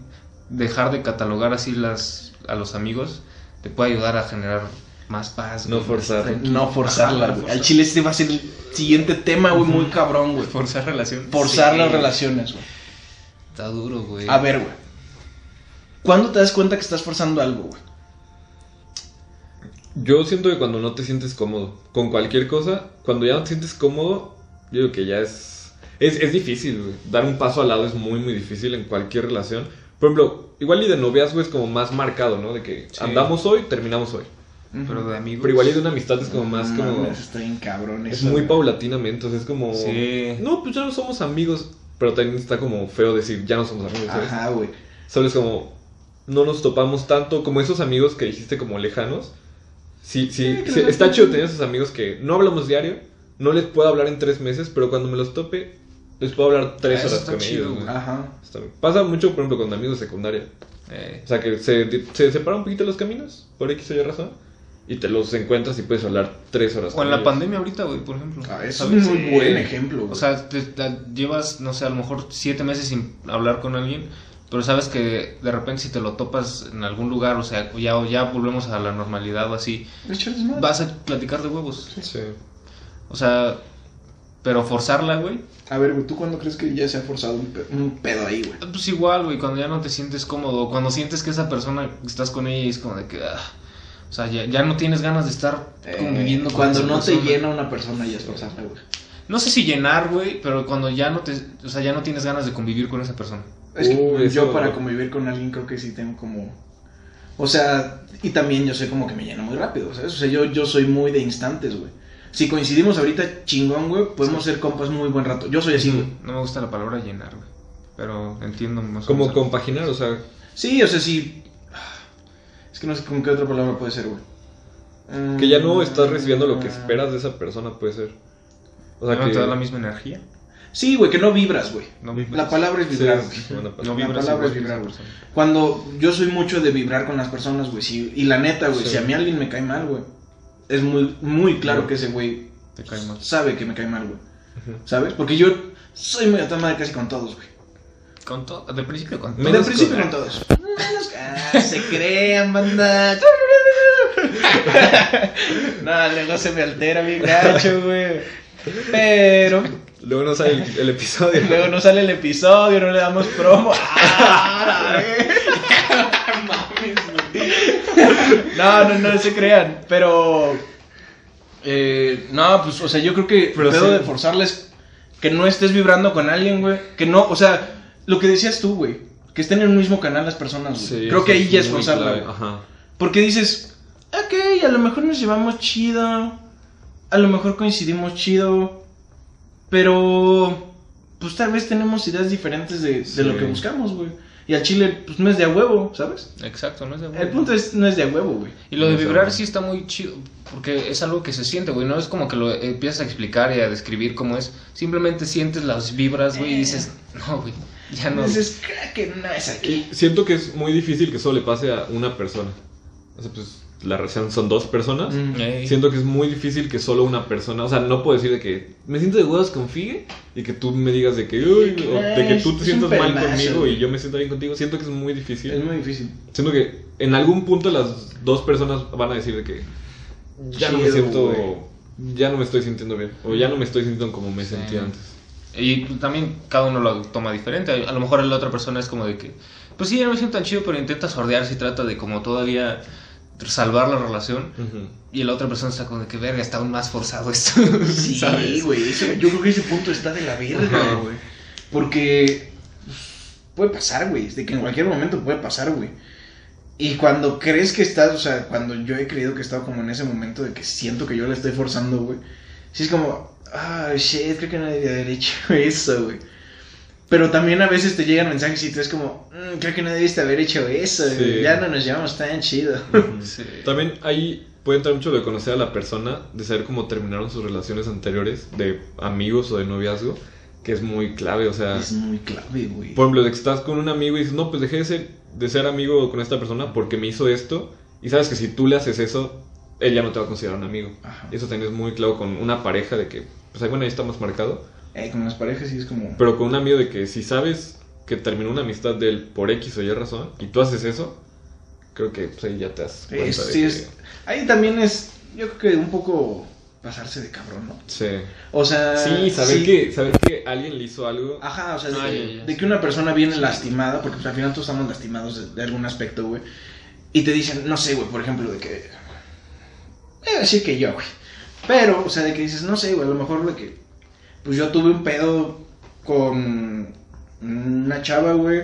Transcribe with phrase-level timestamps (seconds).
[0.49, 3.21] dejar de catalogar así las a los amigos
[3.61, 4.63] te puede ayudar a generar
[5.07, 5.67] más paz.
[5.67, 6.35] No güey, forzar.
[6.43, 7.49] No forzarla, Ajá, güey.
[7.53, 8.41] Al chile este va a ser el
[8.73, 10.45] siguiente tema, güey, muy cabrón, güey.
[10.45, 11.27] Forzar relaciones.
[11.31, 11.77] Forzar Sí.
[11.77, 12.63] las relaciones, güey.
[13.59, 14.25] Está duro, güey.
[14.29, 14.71] A ver, güey.
[16.01, 17.81] ¿Cuándo te das cuenta que estás forzando algo, güey?
[19.95, 23.47] Yo siento que cuando no te sientes cómodo con cualquier cosa, cuando ya no te
[23.49, 24.33] sientes cómodo,
[24.71, 25.73] yo digo que ya es.
[25.99, 26.93] Es, es difícil, güey.
[27.11, 29.67] Dar un paso al lado es muy, muy difícil en cualquier relación.
[29.99, 32.53] Por ejemplo, igual y de noviazgo es como más marcado, ¿no?
[32.53, 32.99] De que Sí.
[33.03, 34.23] andamos hoy, terminamos hoy.
[34.71, 35.41] Pero de amigos.
[35.41, 37.07] Pero igual y de una amistad es como más No como.
[37.07, 38.47] está bien cabrón Es muy güey.
[38.47, 39.73] paulatinamente, o sea, es como.
[39.73, 40.37] Sí.
[40.39, 41.71] No, pues ya no somos amigos.
[41.99, 44.31] Pero también está como feo decir, ya no somos amigos, ¿sabes?
[44.31, 44.69] Ajá, güey.
[45.07, 45.77] Solo es como,
[46.27, 49.33] no nos topamos tanto como esos amigos que dijiste como lejanos.
[50.01, 52.97] Sí, sí, Sí, que sí, los está chido tener esos amigos que no hablamos diario,
[53.37, 55.75] no les puedo hablar en tres meses, pero cuando me los tope,
[56.19, 57.87] les puedo hablar tres Ah, horas con chido, ellos.
[57.87, 58.33] Ajá.
[58.41, 58.59] Está.
[58.79, 60.45] Pasa mucho, por ejemplo, con amigos de secundaria.
[60.91, 64.01] Eh, O sea, que se, se separan un poquito los caminos, por X o Y
[64.03, 64.31] razón,
[64.89, 67.25] y te los encuentras y puedes hablar tres horas o con en la ellos.
[67.25, 68.43] pandemia ahorita, güey, por ejemplo.
[68.49, 69.05] Ah, es ¿Sabes?
[69.05, 70.11] un muy buen ejemplo, güey.
[70.11, 73.75] O sea, te, te llevas, no sé, a lo mejor siete meses sin hablar con
[73.75, 74.09] alguien,
[74.49, 78.03] pero sabes que de repente si te lo topas en algún lugar, o sea, ya,
[78.07, 80.25] ya volvemos a la normalidad o así, es
[80.59, 81.87] vas a platicar de huevos.
[82.01, 82.19] Sí.
[83.09, 83.57] O sea,
[84.41, 85.39] pero forzarla, güey.
[85.69, 88.25] A ver, güey, ¿tú cuándo crees que ya se ha forzado un, pe- un pedo
[88.25, 88.57] ahí, güey?
[88.71, 92.31] Pues igual, güey, cuando ya no te sientes cómodo, cuando sientes que esa persona estás
[92.31, 93.39] con ella y es como de que, ah,
[94.09, 97.15] o sea, ya, ya no tienes ganas de estar conviviendo Eh, con cuando no te
[97.21, 98.81] llena una persona ya es forzarla, güey.
[99.27, 102.25] No sé si llenar, güey, pero cuando ya no te, o sea, ya no tienes
[102.25, 103.43] ganas de convivir con esa persona.
[103.75, 106.51] Es que Uy, yo eso- para convivir con alguien creo que sí tengo como...
[107.37, 110.13] O sea, y también yo soy como que me llena muy rápido, ¿sabes?
[110.13, 111.91] O sea, yo, yo soy muy de instantes, güey.
[112.31, 115.47] Si coincidimos ahorita chingón, güey, podemos ser compas muy buen rato.
[115.47, 116.05] Yo soy así, güey.
[116.23, 117.47] No me gusta la palabra llenar, güey.
[117.95, 120.17] Pero entiendo más o Como compaginar, o sea,
[120.55, 121.43] Sí, o sea, sí...
[122.79, 125.37] Es que no sé con qué otra palabra puede ser, güey.
[125.37, 128.11] que ya no estás recibiendo lo que esperas de esa persona, puede ser.
[129.01, 129.31] O sea, ¿No que...
[129.33, 130.21] te da la misma energía?
[130.71, 131.85] Sí, güey, que no vibras, güey.
[132.01, 132.37] No vibras.
[132.37, 133.37] La palabra es vibrar, güey.
[133.63, 134.05] No palabra.
[134.05, 134.93] vibras palabra igual es vibrar, güey.
[135.33, 138.81] Cuando yo soy mucho de vibrar con las personas, güey, sí, y la neta, güey,
[138.85, 138.91] Sí.
[138.91, 140.03] si a mí alguien me cae mal, güey,
[140.69, 143.21] es muy, muy claro que ese güey Te cae mal.
[143.21, 144.77] sabe que me cae mal, güey.
[144.85, 145.11] ¿Sabes?
[145.15, 145.47] Porque yo
[145.93, 147.47] soy muy a madre casi con todos, güey.
[148.23, 149.43] Con todo, de principio con todo.
[149.43, 150.45] Menos De principio con- con todos.
[150.79, 151.11] Menos-
[151.53, 153.17] Ah, se crean, banda.
[155.83, 158.21] no, luego se me altera mi gacho, güey.
[158.91, 159.63] Pero
[160.01, 161.41] Luego no sale el, el episodio.
[161.49, 163.73] luego no sale el episodio, no le damos promo.
[164.01, 165.01] Ah,
[168.57, 169.81] no, no, no se crean.
[169.87, 170.55] Pero
[171.65, 173.91] eh, no, pues, o sea, yo creo que Pero pedo sí.
[173.93, 174.69] de forzarles
[175.21, 176.79] que no estés vibrando con alguien, güey.
[176.97, 177.69] Que no, o sea,
[178.05, 178.99] lo que decías tú, güey.
[179.39, 180.79] Que estén en un mismo canal las personas.
[180.81, 182.25] Sí, creo que ahí ya es forzarla.
[182.27, 182.59] Ajá.
[182.97, 183.73] Porque dices,
[184.11, 186.33] ok, a lo mejor nos llevamos chido,
[187.09, 188.83] a lo mejor coincidimos chido,
[189.69, 190.73] pero
[191.19, 193.23] pues tal vez tenemos ideas diferentes de, de Sí.
[193.23, 194.09] lo que buscamos, güey.
[194.49, 196.31] Y al chile, pues no es de a huevo, ¿sabes?
[196.41, 198.51] Exacto, no es de El punto es, no es de a huevo, güey.
[198.71, 200.15] Y lo de No vibrar sí está muy chido,
[200.49, 201.85] porque es algo que se siente, güey.
[201.85, 204.51] No es como que lo empiezas a explicar y a describir cómo es.
[204.73, 207.53] Simplemente sientes las vibras, güey, y dices, no, güey,
[207.93, 208.23] ya no.
[208.23, 209.87] Creo que no es aquí.
[209.91, 212.49] Siento que es muy difícil que solo le pase a una persona.
[213.19, 215.13] O sea, pues la relación son dos personas.
[215.15, 215.65] Mm.
[215.65, 218.39] Siento que es muy difícil que solo una persona, o sea, no puedo decir de
[218.39, 221.75] que me siento de huevos con Figue y que tú me digas de que, uy,
[221.87, 224.55] o de que tú te sientas mal conmigo y yo me siento bien contigo.
[224.55, 225.51] Siento que es muy difícil.
[225.51, 226.09] Es muy difícil.
[226.33, 229.61] Siento que en algún punto las dos personas van a decir de que
[230.51, 231.33] ya no me siento,
[232.15, 234.55] ya no me estoy sintiendo bien o ya no me estoy sintiendo como me Sí.
[234.55, 234.99] sentía antes.
[235.57, 237.71] Y también cada uno lo toma diferente.
[237.71, 239.31] A lo mejor la otra persona es como de que,
[239.77, 242.21] pues sí, ya no me siento tan chido, pero intenta sordearse y trata de como
[242.21, 242.81] todavía
[243.45, 244.51] salvar la relación.
[245.11, 247.61] Y la otra persona está como de que, verga, está aún más forzado esto.
[247.87, 248.89] Sí, güey.
[248.89, 251.15] eso- Yo creo que ese punto está de la verga, güey.
[251.71, 252.51] Porque
[252.85, 252.97] pues,
[253.55, 254.27] puede pasar, güey.
[254.29, 255.89] De que en cualquier momento puede pasar, güey.
[256.77, 259.81] Y cuando crees que estás, o sea, cuando yo he creído que he estado como
[259.81, 262.19] en ese momento de que siento que yo le estoy forzando, güey.
[262.71, 266.19] Sí es como, ah, shit, creo que no debía haber hecho eso, güey.
[267.09, 269.89] Pero también a veces te llegan mensajes y tú es como, "Mm, creo que no
[269.89, 271.41] debiste haber hecho eso, Sí.
[271.41, 272.79] Ya no nos llevamos tan chido.
[273.23, 273.43] Sí.
[273.65, 277.43] También ahí puede entrar mucho de conocer a la persona, de saber cómo terminaron sus
[277.43, 280.15] relaciones anteriores, de amigos o de noviazgo,
[280.63, 282.93] que es muy clave, o sea, Es muy clave, güey.
[282.93, 285.07] por ejemplo, de que estás con un amigo y dices, no, pues dejé de ser,
[285.35, 288.67] de ser amigo con esta persona porque me hizo esto, y sabes que si tú
[288.67, 289.41] le haces eso,
[289.79, 290.91] él ya no te va a considerar un amigo.
[291.03, 291.27] Ajá.
[291.31, 293.89] Y eso también es muy claro con una pareja de que, pues ahí bueno, ahí
[293.89, 296.15] está más marcado, Eh, con las parejas sí es como...
[296.17, 299.51] pero con un amigo de que si sabes que terminó una amistad de él por
[299.51, 301.21] X o Y razón, y tú haces eso,
[301.93, 303.89] creo que pues, ahí ya te das cuenta Es- de sí, que- es,
[304.25, 306.47] ahí también es, yo creo que un poco
[306.81, 307.79] pasarse de cabrón, ¿no?
[307.87, 308.07] Sí.
[308.51, 309.63] O sea, Sí, saber, sí.
[309.65, 311.37] Que, saber que alguien le hizo algo.
[311.41, 312.57] Ajá, o sea, de, Ah, que- ya, ya, de sí.
[312.57, 315.85] que una persona viene lastimada, porque pues, al final todos estamos lastimados de, de algún
[315.85, 316.41] aspecto, güey.
[317.13, 318.89] Y te dicen, no sé, güey, por ejemplo, de que...
[320.25, 321.05] Eh, sí que yo, güey.
[321.67, 323.77] Pero, o sea, de que dices, no sé, güey, a lo mejor de que...
[324.43, 325.59] Pues yo tuve un pedo
[326.03, 326.87] con
[327.41, 328.63] una chava, güey,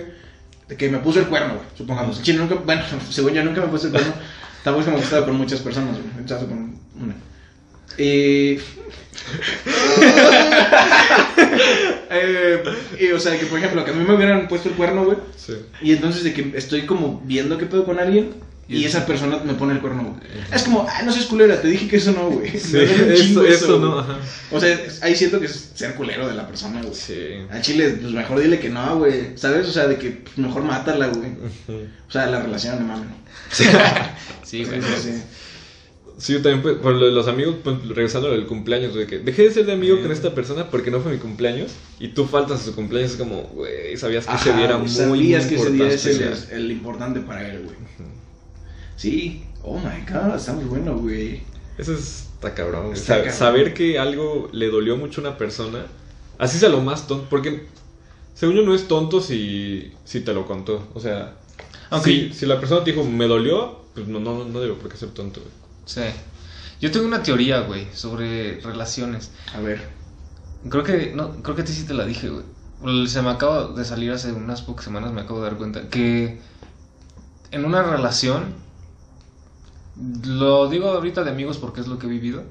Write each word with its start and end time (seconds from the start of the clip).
de 0.68 0.76
que 0.76 0.88
me 0.88 0.98
puso 0.98 1.20
el 1.20 1.26
cuerno, 1.26 1.54
güey, 1.54 1.66
supongamos. 1.76 2.22
Chile 2.22 2.38
nunca, 2.38 2.56
bueno, 2.56 2.82
según 3.10 3.32
yo 3.32 3.44
nunca 3.44 3.60
me 3.60 3.68
puse 3.68 3.86
el 3.86 3.92
cuerno. 3.92 4.12
Tampoco 4.64 4.80
es 4.80 4.86
como 4.86 4.98
que 4.98 5.04
estaba 5.04 5.26
con 5.26 5.36
muchas 5.36 5.60
personas, 5.60 5.96
güey. 5.96 6.24
Estaba 6.24 6.40
con 6.46 6.78
una. 7.00 7.14
Y... 7.98 8.58
Eh, 12.08 12.62
y, 13.00 13.10
o 13.10 13.18
sea, 13.18 13.38
que 13.38 13.46
por 13.46 13.58
ejemplo, 13.58 13.84
que 13.84 13.90
a 13.90 13.94
mí 13.94 14.04
me 14.04 14.14
hubieran 14.14 14.46
puesto 14.46 14.68
el 14.68 14.76
cuerno, 14.76 15.04
güey. 15.04 15.18
Sí. 15.36 15.54
Y 15.82 15.92
entonces 15.92 16.22
de 16.22 16.32
que 16.32 16.52
estoy 16.54 16.86
como 16.86 17.20
viendo 17.24 17.58
qué 17.58 17.66
pedo 17.66 17.84
con 17.84 17.98
alguien. 17.98 18.34
Y 18.68 18.84
esa 18.84 19.06
persona 19.06 19.38
me 19.44 19.54
pone 19.54 19.74
el 19.74 19.80
cuerno. 19.80 20.18
Es 20.52 20.64
como, 20.64 20.86
ah, 20.88 21.02
no 21.04 21.12
seas 21.12 21.26
culera, 21.26 21.60
te 21.60 21.68
dije 21.68 21.86
que 21.86 21.96
eso 21.96 22.12
no, 22.12 22.30
güey. 22.30 22.50
Sí, 22.58 22.78
eso, 23.10 23.44
eso 23.44 23.78
no, 23.78 24.00
ajá. 24.00 24.18
O 24.50 24.60
sea, 24.60 24.76
ahí 25.02 25.14
siento 25.14 25.38
que 25.38 25.46
es 25.46 25.70
ser 25.74 25.94
culero 25.94 26.26
de 26.26 26.34
la 26.34 26.48
persona, 26.48 26.82
güey. 26.82 26.94
Sí. 26.94 27.36
A 27.50 27.60
Chile, 27.60 27.90
pues 28.00 28.12
mejor 28.12 28.40
dile 28.40 28.58
que 28.58 28.68
no, 28.68 28.98
güey. 28.98 29.36
¿Sabes? 29.36 29.68
O 29.68 29.72
sea, 29.72 29.86
de 29.86 29.96
que 29.96 30.10
pues, 30.10 30.36
mejor 30.38 30.62
mátala, 30.64 31.06
güey. 31.06 31.30
O 32.08 32.10
sea, 32.10 32.26
la 32.26 32.42
relación, 32.42 32.80
no 32.80 32.86
mames. 32.86 33.08
Sí, 34.42 34.64
güey. 34.64 34.80
Sí, 34.80 34.88
sí. 35.02 35.22
Sí, 36.18 36.32
yo 36.32 36.40
también, 36.40 36.62
pues, 36.62 36.76
por 36.76 36.94
lo 36.94 37.06
de 37.06 37.12
los 37.12 37.28
amigos, 37.28 37.56
pues, 37.62 37.76
regresando 37.88 38.32
al 38.32 38.46
cumpleaños, 38.46 38.94
de 38.94 39.06
que 39.06 39.18
dejé 39.18 39.42
de 39.42 39.50
ser 39.50 39.66
de 39.66 39.72
amigo 39.72 40.00
con 40.00 40.10
esta 40.10 40.34
persona 40.34 40.70
porque 40.70 40.90
no 40.90 41.00
fue 41.00 41.12
mi 41.12 41.18
cumpleaños 41.18 41.72
y 42.00 42.08
tú 42.08 42.24
faltas 42.24 42.60
a 42.60 42.64
su 42.64 42.74
cumpleaños, 42.74 43.12
es 43.12 43.16
como, 43.18 43.42
güey, 43.42 43.96
sabías 43.98 44.24
que 44.24 44.34
ese 44.34 44.50
Ajá, 44.50 44.56
día 44.56 44.66
era 44.66 44.78
muy 44.78 44.88
sabías 44.88 45.46
que 45.46 45.56
ese 45.56 45.70
día 45.72 45.88
es 45.88 46.06
el, 46.06 46.12
importante. 46.14 46.56
el 46.56 46.70
importante 46.72 47.20
para 47.20 47.48
él, 47.48 47.64
güey. 47.64 47.76
Sí. 48.96 49.44
Oh 49.62 49.78
my 49.78 50.04
god, 50.10 50.36
está 50.36 50.52
muy 50.52 50.64
bueno, 50.64 50.96
güey. 50.96 51.42
Eso 51.78 51.92
es- 51.92 52.28
está 52.34 52.54
cabrón. 52.54 52.86
güey. 52.86 52.94
Está 52.98 53.06
Sa- 53.14 53.16
cabrón. 53.18 53.34
Saber 53.38 53.74
que 53.74 53.98
algo 53.98 54.48
le 54.52 54.68
dolió 54.68 54.96
mucho 54.96 55.20
a 55.20 55.28
una 55.28 55.38
persona, 55.38 55.86
así 56.38 56.58
sea 56.58 56.68
lo 56.68 56.80
más 56.80 57.06
tonto, 57.06 57.26
porque 57.28 57.66
según 58.34 58.56
yo 58.56 58.62
no 58.62 58.74
es 58.74 58.88
tonto 58.88 59.20
si, 59.20 59.92
si 60.04 60.20
te 60.20 60.32
lo 60.34 60.46
contó. 60.46 60.86
O 60.94 61.00
sea, 61.00 61.34
Aunque- 61.90 62.10
si, 62.10 62.32
si 62.32 62.46
la 62.46 62.58
persona 62.60 62.84
te 62.84 62.92
dijo, 62.92 63.04
me 63.04 63.26
dolió, 63.26 63.80
pues 63.94 64.06
no, 64.08 64.20
no, 64.20 64.44
no 64.44 64.60
debe 64.60 64.74
por 64.74 64.90
qué 64.90 64.96
ser 64.96 65.10
tonto. 65.10 65.40
güey. 65.40 65.52
Sí. 65.86 66.02
Yo 66.80 66.90
tengo 66.90 67.06
una 67.06 67.22
teoría, 67.22 67.60
güey, 67.60 67.86
sobre 67.94 68.60
relaciones. 68.60 69.30
A 69.54 69.60
ver. 69.60 69.80
Creo 70.68 70.82
que, 70.84 71.12
no, 71.14 71.42
creo 71.42 71.54
que 71.56 71.62
a 71.62 71.64
ti 71.64 71.72
sí 71.72 71.84
te 71.84 71.94
la 71.94 72.04
dije, 72.04 72.28
güey. 72.28 73.06
Se 73.08 73.22
me 73.22 73.30
acaba 73.30 73.68
de 73.68 73.84
salir 73.84 74.10
hace 74.12 74.32
unas 74.32 74.60
pocas 74.62 74.84
semanas, 74.84 75.12
me 75.12 75.22
acabo 75.22 75.40
de 75.40 75.46
dar 75.48 75.56
cuenta 75.56 75.88
que 75.88 76.38
en 77.50 77.64
una 77.64 77.82
relación, 77.82 78.54
lo 80.24 80.68
digo 80.68 80.88
ahorita 80.90 81.24
de 81.24 81.30
amigos 81.30 81.58
porque 81.58 81.80
es 81.80 81.86
lo 81.86 81.98
que 81.98 82.06
he 82.06 82.10
vivido, 82.10 82.42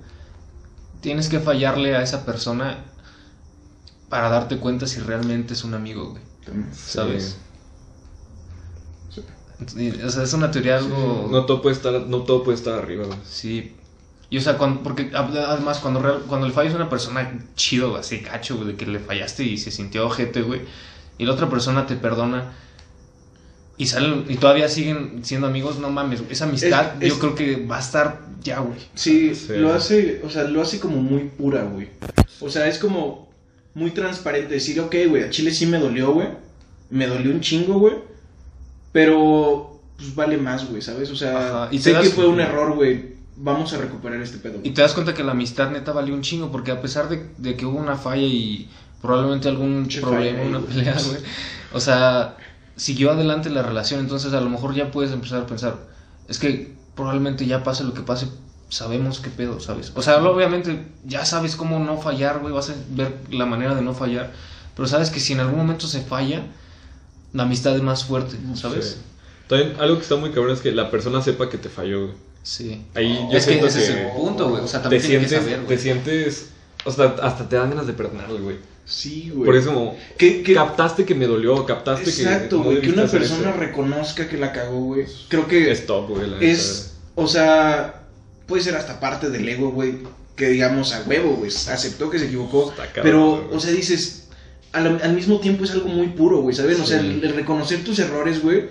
tienes 1.02 1.30
que 1.30 1.40
fallarle 1.40 1.96
a 1.96 2.02
esa 2.02 2.26
persona 2.26 2.78
para 4.10 4.30
darte 4.30 4.58
cuenta 4.58 4.88
si 4.88 5.00
realmente 5.00 5.54
es 5.54 5.64
un 5.64 5.74
amigo, 5.74 6.10
güey. 6.12 6.24
¿Sabes? 6.74 7.38
Y, 9.78 9.90
O 10.02 10.10
sea, 10.10 10.24
es 10.24 10.34
una 10.34 10.52
teoría 10.52 10.78
algo... 10.78 11.28
No 11.32 11.46
todo 11.46 11.62
puede 11.62 11.76
estar, 11.76 11.94
no 11.94 12.20
todo 12.24 12.44
puede 12.44 12.58
estar 12.58 12.74
arriba. 12.78 13.06
güey. 13.06 13.18
Sí. 13.26 13.76
Y 14.30 14.38
o 14.38 14.42
sea, 14.42 14.58
cuando, 14.58 14.82
porque 14.84 15.12
además 15.16 15.80
cuando, 15.80 16.02
real- 16.02 16.24
cuando 16.28 16.48
le 16.48 16.54
fallas 16.54 16.74
a 16.74 16.78
una 16.78 16.90
persona 16.90 17.46
chido, 17.56 17.96
así 17.96 18.22
cacho, 18.22 18.56
güey, 18.58 18.68
de 18.70 18.76
que 18.76 18.86
le 18.86 19.00
fallaste 19.00 19.44
y 19.44 19.58
se 19.58 19.72
sintió 19.72 20.06
ojete, 20.08 20.42
güey, 20.42 20.62
y 21.18 21.26
la 21.26 21.34
otra 21.34 21.50
persona 21.50 21.86
te 21.86 21.96
perdona 21.96 22.54
y 23.78 23.88
salen 23.88 24.26
y 24.30 24.36
todavía 24.38 24.70
siguen 24.70 25.20
siendo 25.24 25.48
amigos, 25.48 25.80
no 25.80 25.90
mames, 25.90 26.22
esa 26.30 26.46
amistad 26.46 26.94
Es- 27.02 27.04
es- 27.04 27.10
yo 27.10 27.20
creo 27.20 27.36
que 27.36 27.66
va 27.66 27.78
a 27.78 27.82
estar 27.82 28.22
ya, 28.42 28.60
güey. 28.60 28.80
Sí, 28.94 29.34
Sí. 29.36 29.54
lo 29.58 29.74
hace, 29.74 30.22
o 30.24 30.30
sea, 30.30 30.44
lo 30.46 30.62
hace 30.62 30.80
como 30.80 30.98
muy 31.02 31.24
pura, 31.38 31.64
güey. 31.64 31.90
O 32.40 32.50
sea, 32.50 32.68
es 32.68 32.78
como 32.80 33.30
muy 33.74 33.92
transparente 33.92 34.54
decir, 34.54 34.80
ok, 34.80 34.96
güey, 35.10 35.24
a 35.24 35.30
Chile 35.30 35.52
sí 35.54 35.66
me 35.66 35.80
dolió, 35.80 36.14
güey. 36.14 36.28
Me 36.90 37.08
dolió 37.08 37.32
un 37.32 37.42
chingo, 37.42 37.80
güey. 37.80 37.96
Pero, 38.92 39.80
pues 39.98 40.16
vale 40.16 40.38
más, 40.38 40.70
güey, 40.70 40.82
¿sabes? 40.82 41.10
O 41.12 41.16
sea, 41.16 41.66
Ajá, 41.66 41.70
y 41.72 41.80
sé 41.80 41.92
das- 41.92 42.04
que 42.04 42.10
fue 42.10 42.28
un 42.28 42.40
error, 42.40 42.74
güey. 42.76 43.16
Vamos 43.38 43.74
a 43.74 43.78
recuperar 43.78 44.22
este 44.22 44.38
pedo. 44.38 44.56
Y 44.58 44.60
güey. 44.60 44.74
te 44.74 44.82
das 44.82 44.94
cuenta 44.94 45.14
que 45.14 45.24
la 45.24 45.32
amistad 45.34 45.70
neta 45.72 45.92
valió 45.92 46.14
un 46.14 46.22
chingo, 46.22 46.52
porque 46.52 46.72
a 46.72 46.82
pesar 46.82 47.10
de, 47.10 47.26
de 47.38 47.56
que 47.58 47.66
hubo 47.66 47.78
una 47.78 47.98
falla 47.98 48.22
y 48.24 48.70
probablemente 49.02 49.50
algún 49.50 49.88
problema, 50.02 50.38
falla, 50.40 50.48
una 50.50 50.58
güey. 50.60 50.74
pelea, 50.74 50.94
güey, 51.06 51.18
o 51.74 51.80
sea, 51.82 52.38
siguió 52.76 53.12
adelante 53.12 53.50
la 53.50 53.62
relación, 53.62 54.00
entonces 54.00 54.34
a 54.34 54.42
lo 54.42 54.50
mejor 54.50 54.74
ya 54.74 54.92
puedes 54.92 55.12
empezar 55.12 55.42
a 55.42 55.46
pensar, 55.46 55.78
es 56.28 56.40
que 56.40 56.74
probablemente 56.96 57.46
ya 57.46 57.64
pase 57.64 57.84
lo 57.84 57.94
que 57.94 58.02
pase, 58.02 58.28
sabemos 58.70 59.20
qué 59.20 59.30
pedo, 59.30 59.60
¿sabes? 59.60 59.92
O 59.96 60.02
sea, 60.02 60.24
obviamente 60.24 60.86
ya 61.06 61.26
sabes 61.26 61.56
cómo 61.56 61.80
no 61.80 61.98
fallar, 61.98 62.40
güey, 62.40 62.54
vas 62.54 62.70
a 62.70 62.74
ver 62.90 63.14
la 63.30 63.46
manera 63.46 63.76
de 63.76 63.82
no 63.82 63.94
fallar, 63.94 64.32
pero 64.76 64.88
sabes 64.88 65.10
que 65.10 65.20
si 65.20 65.34
en 65.34 65.40
algún 65.40 65.58
momento 65.58 65.88
se 65.88 66.02
falla, 66.02 66.44
la 67.34 67.44
amistad 67.44 67.76
es 67.76 67.82
más 67.82 68.06
fuerte, 68.06 68.38
¿sabes? 68.56 68.92
Sí. 68.92 68.98
También 69.48 69.76
algo 69.80 69.98
que 69.98 70.04
está 70.04 70.16
muy 70.16 70.32
cabrón 70.32 70.54
es 70.54 70.62
que 70.62 70.72
la 70.72 70.90
persona 70.90 71.22
sepa 71.22 71.50
que 71.50 71.58
te 71.58 71.70
falló. 71.70 72.08
güey. 72.08 72.18
Sí. 72.44 72.86
Ahí 72.94 73.16
yo 73.32 73.38
Es 73.38 73.46
que 73.46 73.52
siento 73.52 73.68
ese 73.68 73.84
es 73.84 73.90
el 73.90 74.08
punto, 74.12 74.50
güey, 74.50 74.64
o 74.64 74.68
sea, 74.68 74.80
te 74.80 74.84
también 74.84 75.02
que 75.02 75.08
sientes, 75.08 75.32
saber, 75.32 75.68
te 75.68 75.78
sientes 75.78 76.50
hasta, 76.86 77.16
hasta 77.22 77.50
te 77.50 77.56
dan 77.56 77.70
ganas 77.70 77.88
de 77.88 77.94
perdonarle, 77.94 78.40
güey. 78.40 78.58
Sí, 78.86 79.32
güey. 79.34 79.46
Por 79.46 79.56
eso 79.56 79.74
como, 79.74 79.98
Que, 80.18 80.44
que- 80.44 80.54
captaste 80.54 81.06
que 81.06 81.16
me 81.16 81.26
dolió, 81.26 81.66
captaste 81.66 82.04
que... 82.06 82.10
Exacto, 82.22 82.58
no 82.58 82.64
güey. 82.66 82.82
Que 82.82 82.90
una 82.90 83.08
persona 83.08 83.50
eso. 83.50 83.60
reconozca 83.60 84.28
que 84.30 84.38
la 84.38 84.52
cagó, 84.52 84.80
güey. 84.80 85.06
Creo 85.28 85.48
que 85.48 85.72
Es 85.72 85.86
top, 85.88 86.10
güey, 86.10 86.30
la 86.30 86.40
es, 86.40 86.94
o 87.16 87.28
sea, 87.28 88.04
puede 88.46 88.62
ser 88.62 88.76
hasta 88.76 89.00
parte 89.00 89.30
del 89.32 89.48
ego, 89.50 89.72
güey, 89.72 89.96
que 90.36 90.50
digamos 90.50 90.94
a 90.94 91.02
huevo, 91.08 91.32
güey, 91.38 91.50
aceptó 91.50 92.10
que 92.12 92.20
se 92.20 92.26
equivocó, 92.26 92.72
cabrón, 92.76 92.92
pero, 93.02 93.50
o 93.52 93.60
sea, 93.60 93.72
dices, 93.72 94.28
al, 94.72 95.00
al 95.02 95.14
mismo 95.14 95.40
tiempo 95.40 95.64
es 95.64 95.72
algo 95.72 95.88
muy 95.88 96.08
puro, 96.10 96.42
güey, 96.42 96.56
¿saben? 96.56 96.80
O 96.80 96.86
sea, 96.86 97.00
el, 97.00 97.24
el 97.24 97.34
reconocer 97.34 97.84
tus 97.84 97.98
errores, 98.00 98.44
güey, 98.44 98.66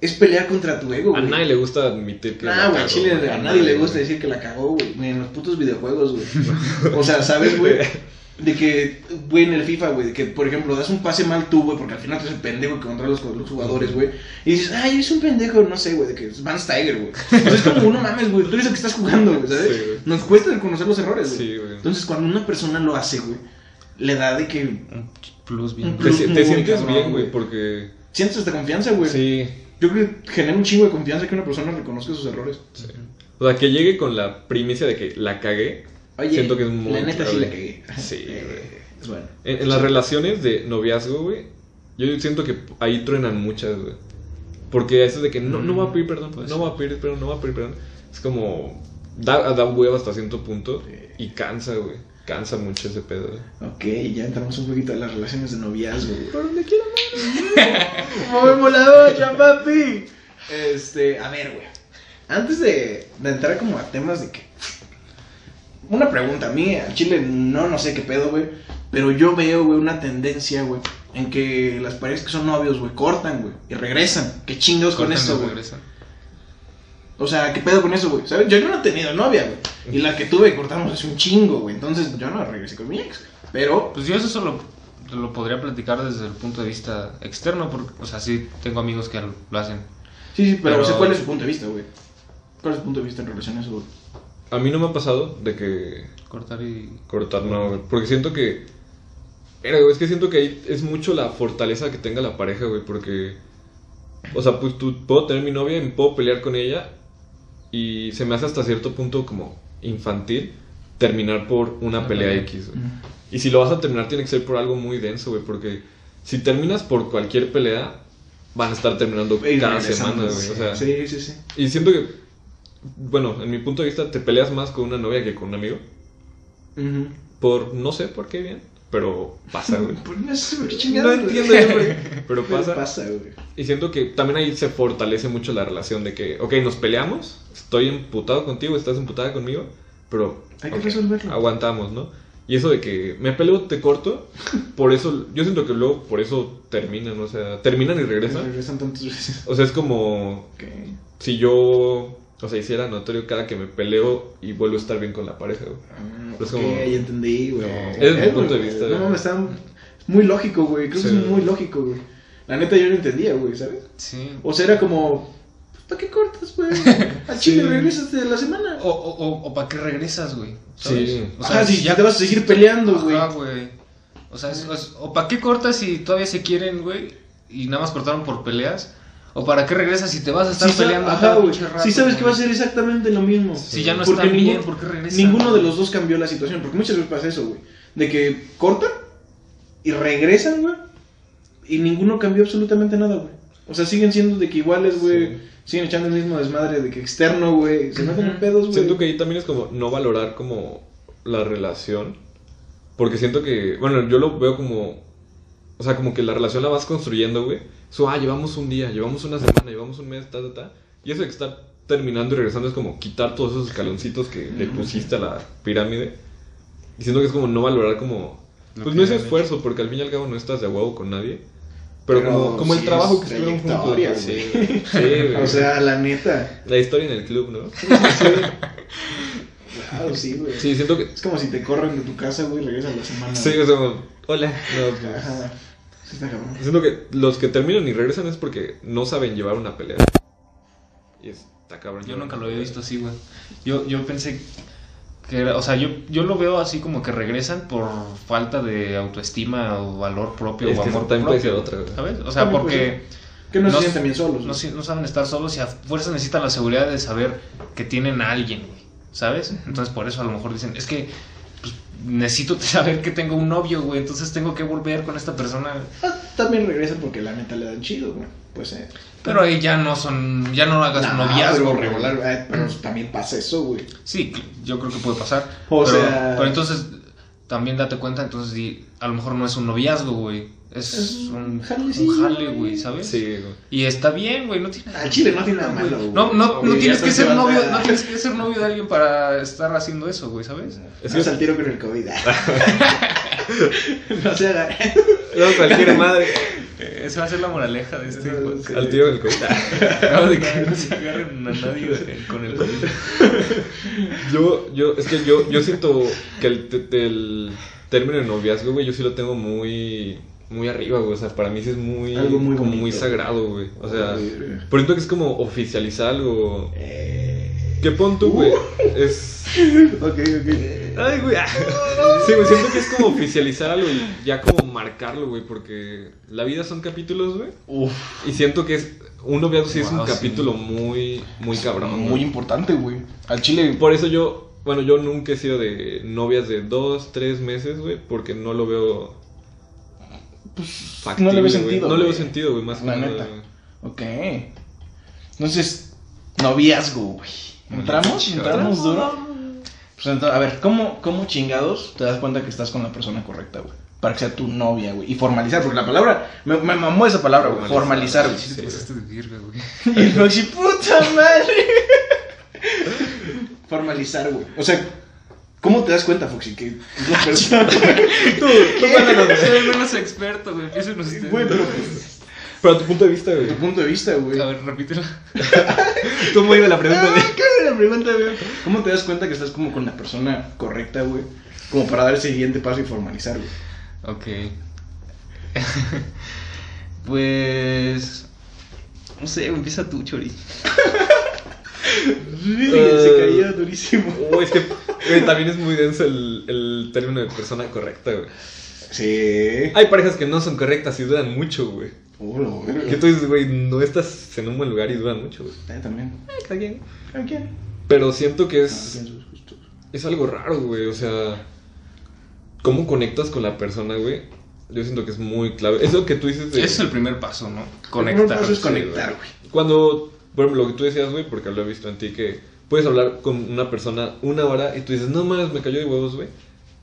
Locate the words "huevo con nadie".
220.68-221.40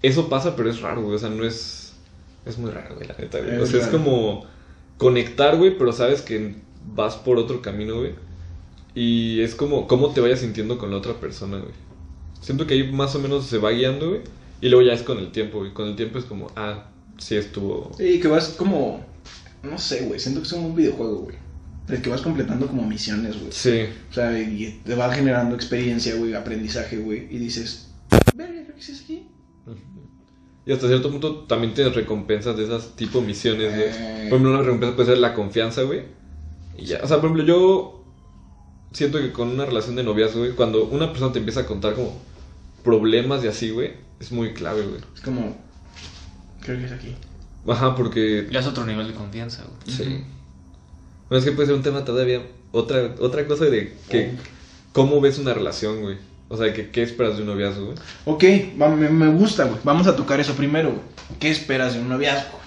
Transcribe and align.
Eso 0.02 0.30
pasa, 0.30 0.56
pero 0.56 0.70
es 0.70 0.82
raro, 0.82 1.02
güey. 1.02 1.16
O 1.16 1.20
sea, 1.20 1.30
no 1.30 1.44
es. 1.46 1.94
Es 2.46 2.58
muy 2.58 2.72
raro, 2.72 2.96
güey, 2.96 3.08
la 3.08 3.16
neta, 3.18 3.40
güey. 3.40 3.58
O 3.58 3.64
Es 3.64 3.70
sea, 3.70 3.82
es 3.82 3.88
como 3.88 4.46
conectar, 4.98 5.58
güey, 5.58 5.78
pero 5.78 5.92
sabes 5.94 6.22
que 6.22 6.56
vas 6.96 7.16
por 7.16 7.38
otro 7.38 7.62
camino, 7.62 7.98
güey. 8.00 8.14
Y 8.96 9.42
es 9.42 9.56
como 9.56 9.88
cómo 9.88 10.12
te 10.12 10.22
vayas 10.22 10.40
sintiendo 10.40 10.78
con 10.78 10.92
la 10.92 10.98
otra 10.98 11.14
persona, 11.20 11.58
güey. 11.58 11.72
Siento 12.42 12.66
que 12.66 12.74
ahí 12.74 12.92
más 12.92 13.16
o 13.16 13.20
menos 13.20 13.46
se 13.46 13.58
va 13.58 13.72
guiando, 13.72 14.10
güey. 14.10 14.22
Y 14.60 14.70
luego 14.70 14.86
ya 14.86 14.94
es 14.94 15.04
con 15.04 15.18
el 15.20 15.32
tiempo, 15.32 15.60
güey. 15.60 15.74
Con 15.74 15.88
el 15.88 15.96
tiempo 15.96 16.18
es 16.18 16.26
como, 16.26 16.48
ah, 16.56 16.90
sí 17.18 17.36
estuvo. 17.36 17.92
Sí, 17.98 18.20
que 18.20 18.28
vas 18.28 18.50
como. 18.50 19.06
No 19.64 19.78
sé, 19.78 20.06
güey. 20.06 20.20
Siento 20.20 20.42
que 20.42 20.48
es 20.48 20.54
como 20.54 20.68
un 20.68 20.76
videojuego, 20.76 21.18
güey. 21.20 21.36
El 21.92 22.02
que 22.02 22.10
vas 22.10 22.22
completando 22.22 22.68
como 22.68 22.88
misiones, 22.88 23.38
güey. 23.38 23.52
Sí. 23.52 23.86
O 24.10 24.14
sea, 24.14 24.40
y 24.40 24.82
te 24.86 24.96
va 24.96 25.14
generando 25.14 25.56
experiencia, 25.56 26.16
güey, 26.16 26.34
aprendizaje, 26.34 26.98
güey. 26.98 27.28
Y 27.30 27.38
dices, 27.38 27.90
verga, 28.36 28.64
creo 28.64 28.76
que 28.76 28.82
sí 28.82 28.94
es 28.94 29.02
aquí. 29.02 29.28
Y 30.66 30.72
hasta 30.72 30.88
cierto 30.88 31.12
punto 31.12 31.40
también 31.46 31.74
tienes 31.74 31.94
recompensas 31.94 32.56
de 32.56 32.64
esas 32.64 32.96
tipo 32.96 33.22
misiones, 33.22 33.76
güey. 33.76 33.90
Eh. 33.90 34.28
Por 34.30 34.40
ejemplo, 34.40 34.52
una 34.52 34.62
recompensa 34.62 34.96
puede 34.96 35.10
ser 35.10 35.18
la 35.18 35.34
confianza, 35.34 35.82
güey. 35.84 36.04
Y 36.78 36.86
ya, 36.86 37.02
o 37.04 37.08
sea, 37.08 37.18
por 37.18 37.26
ejemplo, 37.26 37.44
yo 37.44 38.06
siento 38.94 39.20
que 39.20 39.34
con 39.34 39.50
una 39.50 39.66
relación 39.66 39.96
de 39.96 40.04
noviazgo, 40.04 40.40
güey, 40.40 40.52
cuando 40.54 40.86
una 40.86 41.12
persona 41.12 41.34
te 41.34 41.40
empieza 41.40 41.62
a 41.62 41.66
contar 41.66 41.94
como 41.94 42.18
problemas 42.84 43.44
y 43.44 43.48
así, 43.48 43.72
güey, 43.72 43.94
es 44.20 44.32
muy 44.32 44.54
clave, 44.54 44.84
güey. 44.84 45.02
Es 45.14 45.22
como, 45.22 45.58
creo 46.62 46.78
que 46.80 46.86
es 46.86 46.92
aquí. 46.92 47.16
Ajá, 47.68 47.96
porque... 47.96 48.48
Ya 48.52 48.60
es 48.60 48.68
otro 48.68 48.86
nivel 48.86 49.08
de 49.08 49.14
confianza, 49.14 49.64
güey. 49.64 49.98
Sí. 49.98 50.24
Bueno, 51.32 51.40
es 51.40 51.46
que 51.50 51.54
puede 51.56 51.68
ser 51.68 51.76
un 51.78 51.82
tema 51.82 52.04
todavía... 52.04 52.46
Otra, 52.74 53.16
otra 53.22 53.48
cosa 53.48 53.64
de 53.66 53.94
que... 54.10 54.34
¿Cómo 54.92 55.22
ves 55.22 55.40
una 55.40 55.54
relación, 55.54 56.02
güey? 56.02 56.18
O 56.50 56.58
sea, 56.58 56.74
que, 56.74 56.90
¿qué 56.92 57.04
esperas 57.04 57.38
de 57.38 57.44
un 57.44 57.48
noviazgo, 57.48 57.86
güey? 57.86 57.98
Ok, 58.26 58.44
va- 58.82 58.94
me, 58.94 59.08
me 59.08 59.30
gusta, 59.30 59.64
güey. 59.64 59.80
Vamos 59.86 60.08
a 60.08 60.16
tocar 60.18 60.42
eso 60.42 60.56
primero, 60.56 60.90
güey. 60.90 61.02
¿Qué 61.40 61.50
esperas 61.50 61.94
de 61.94 62.02
un 62.02 62.10
noviazgo? 62.10 62.60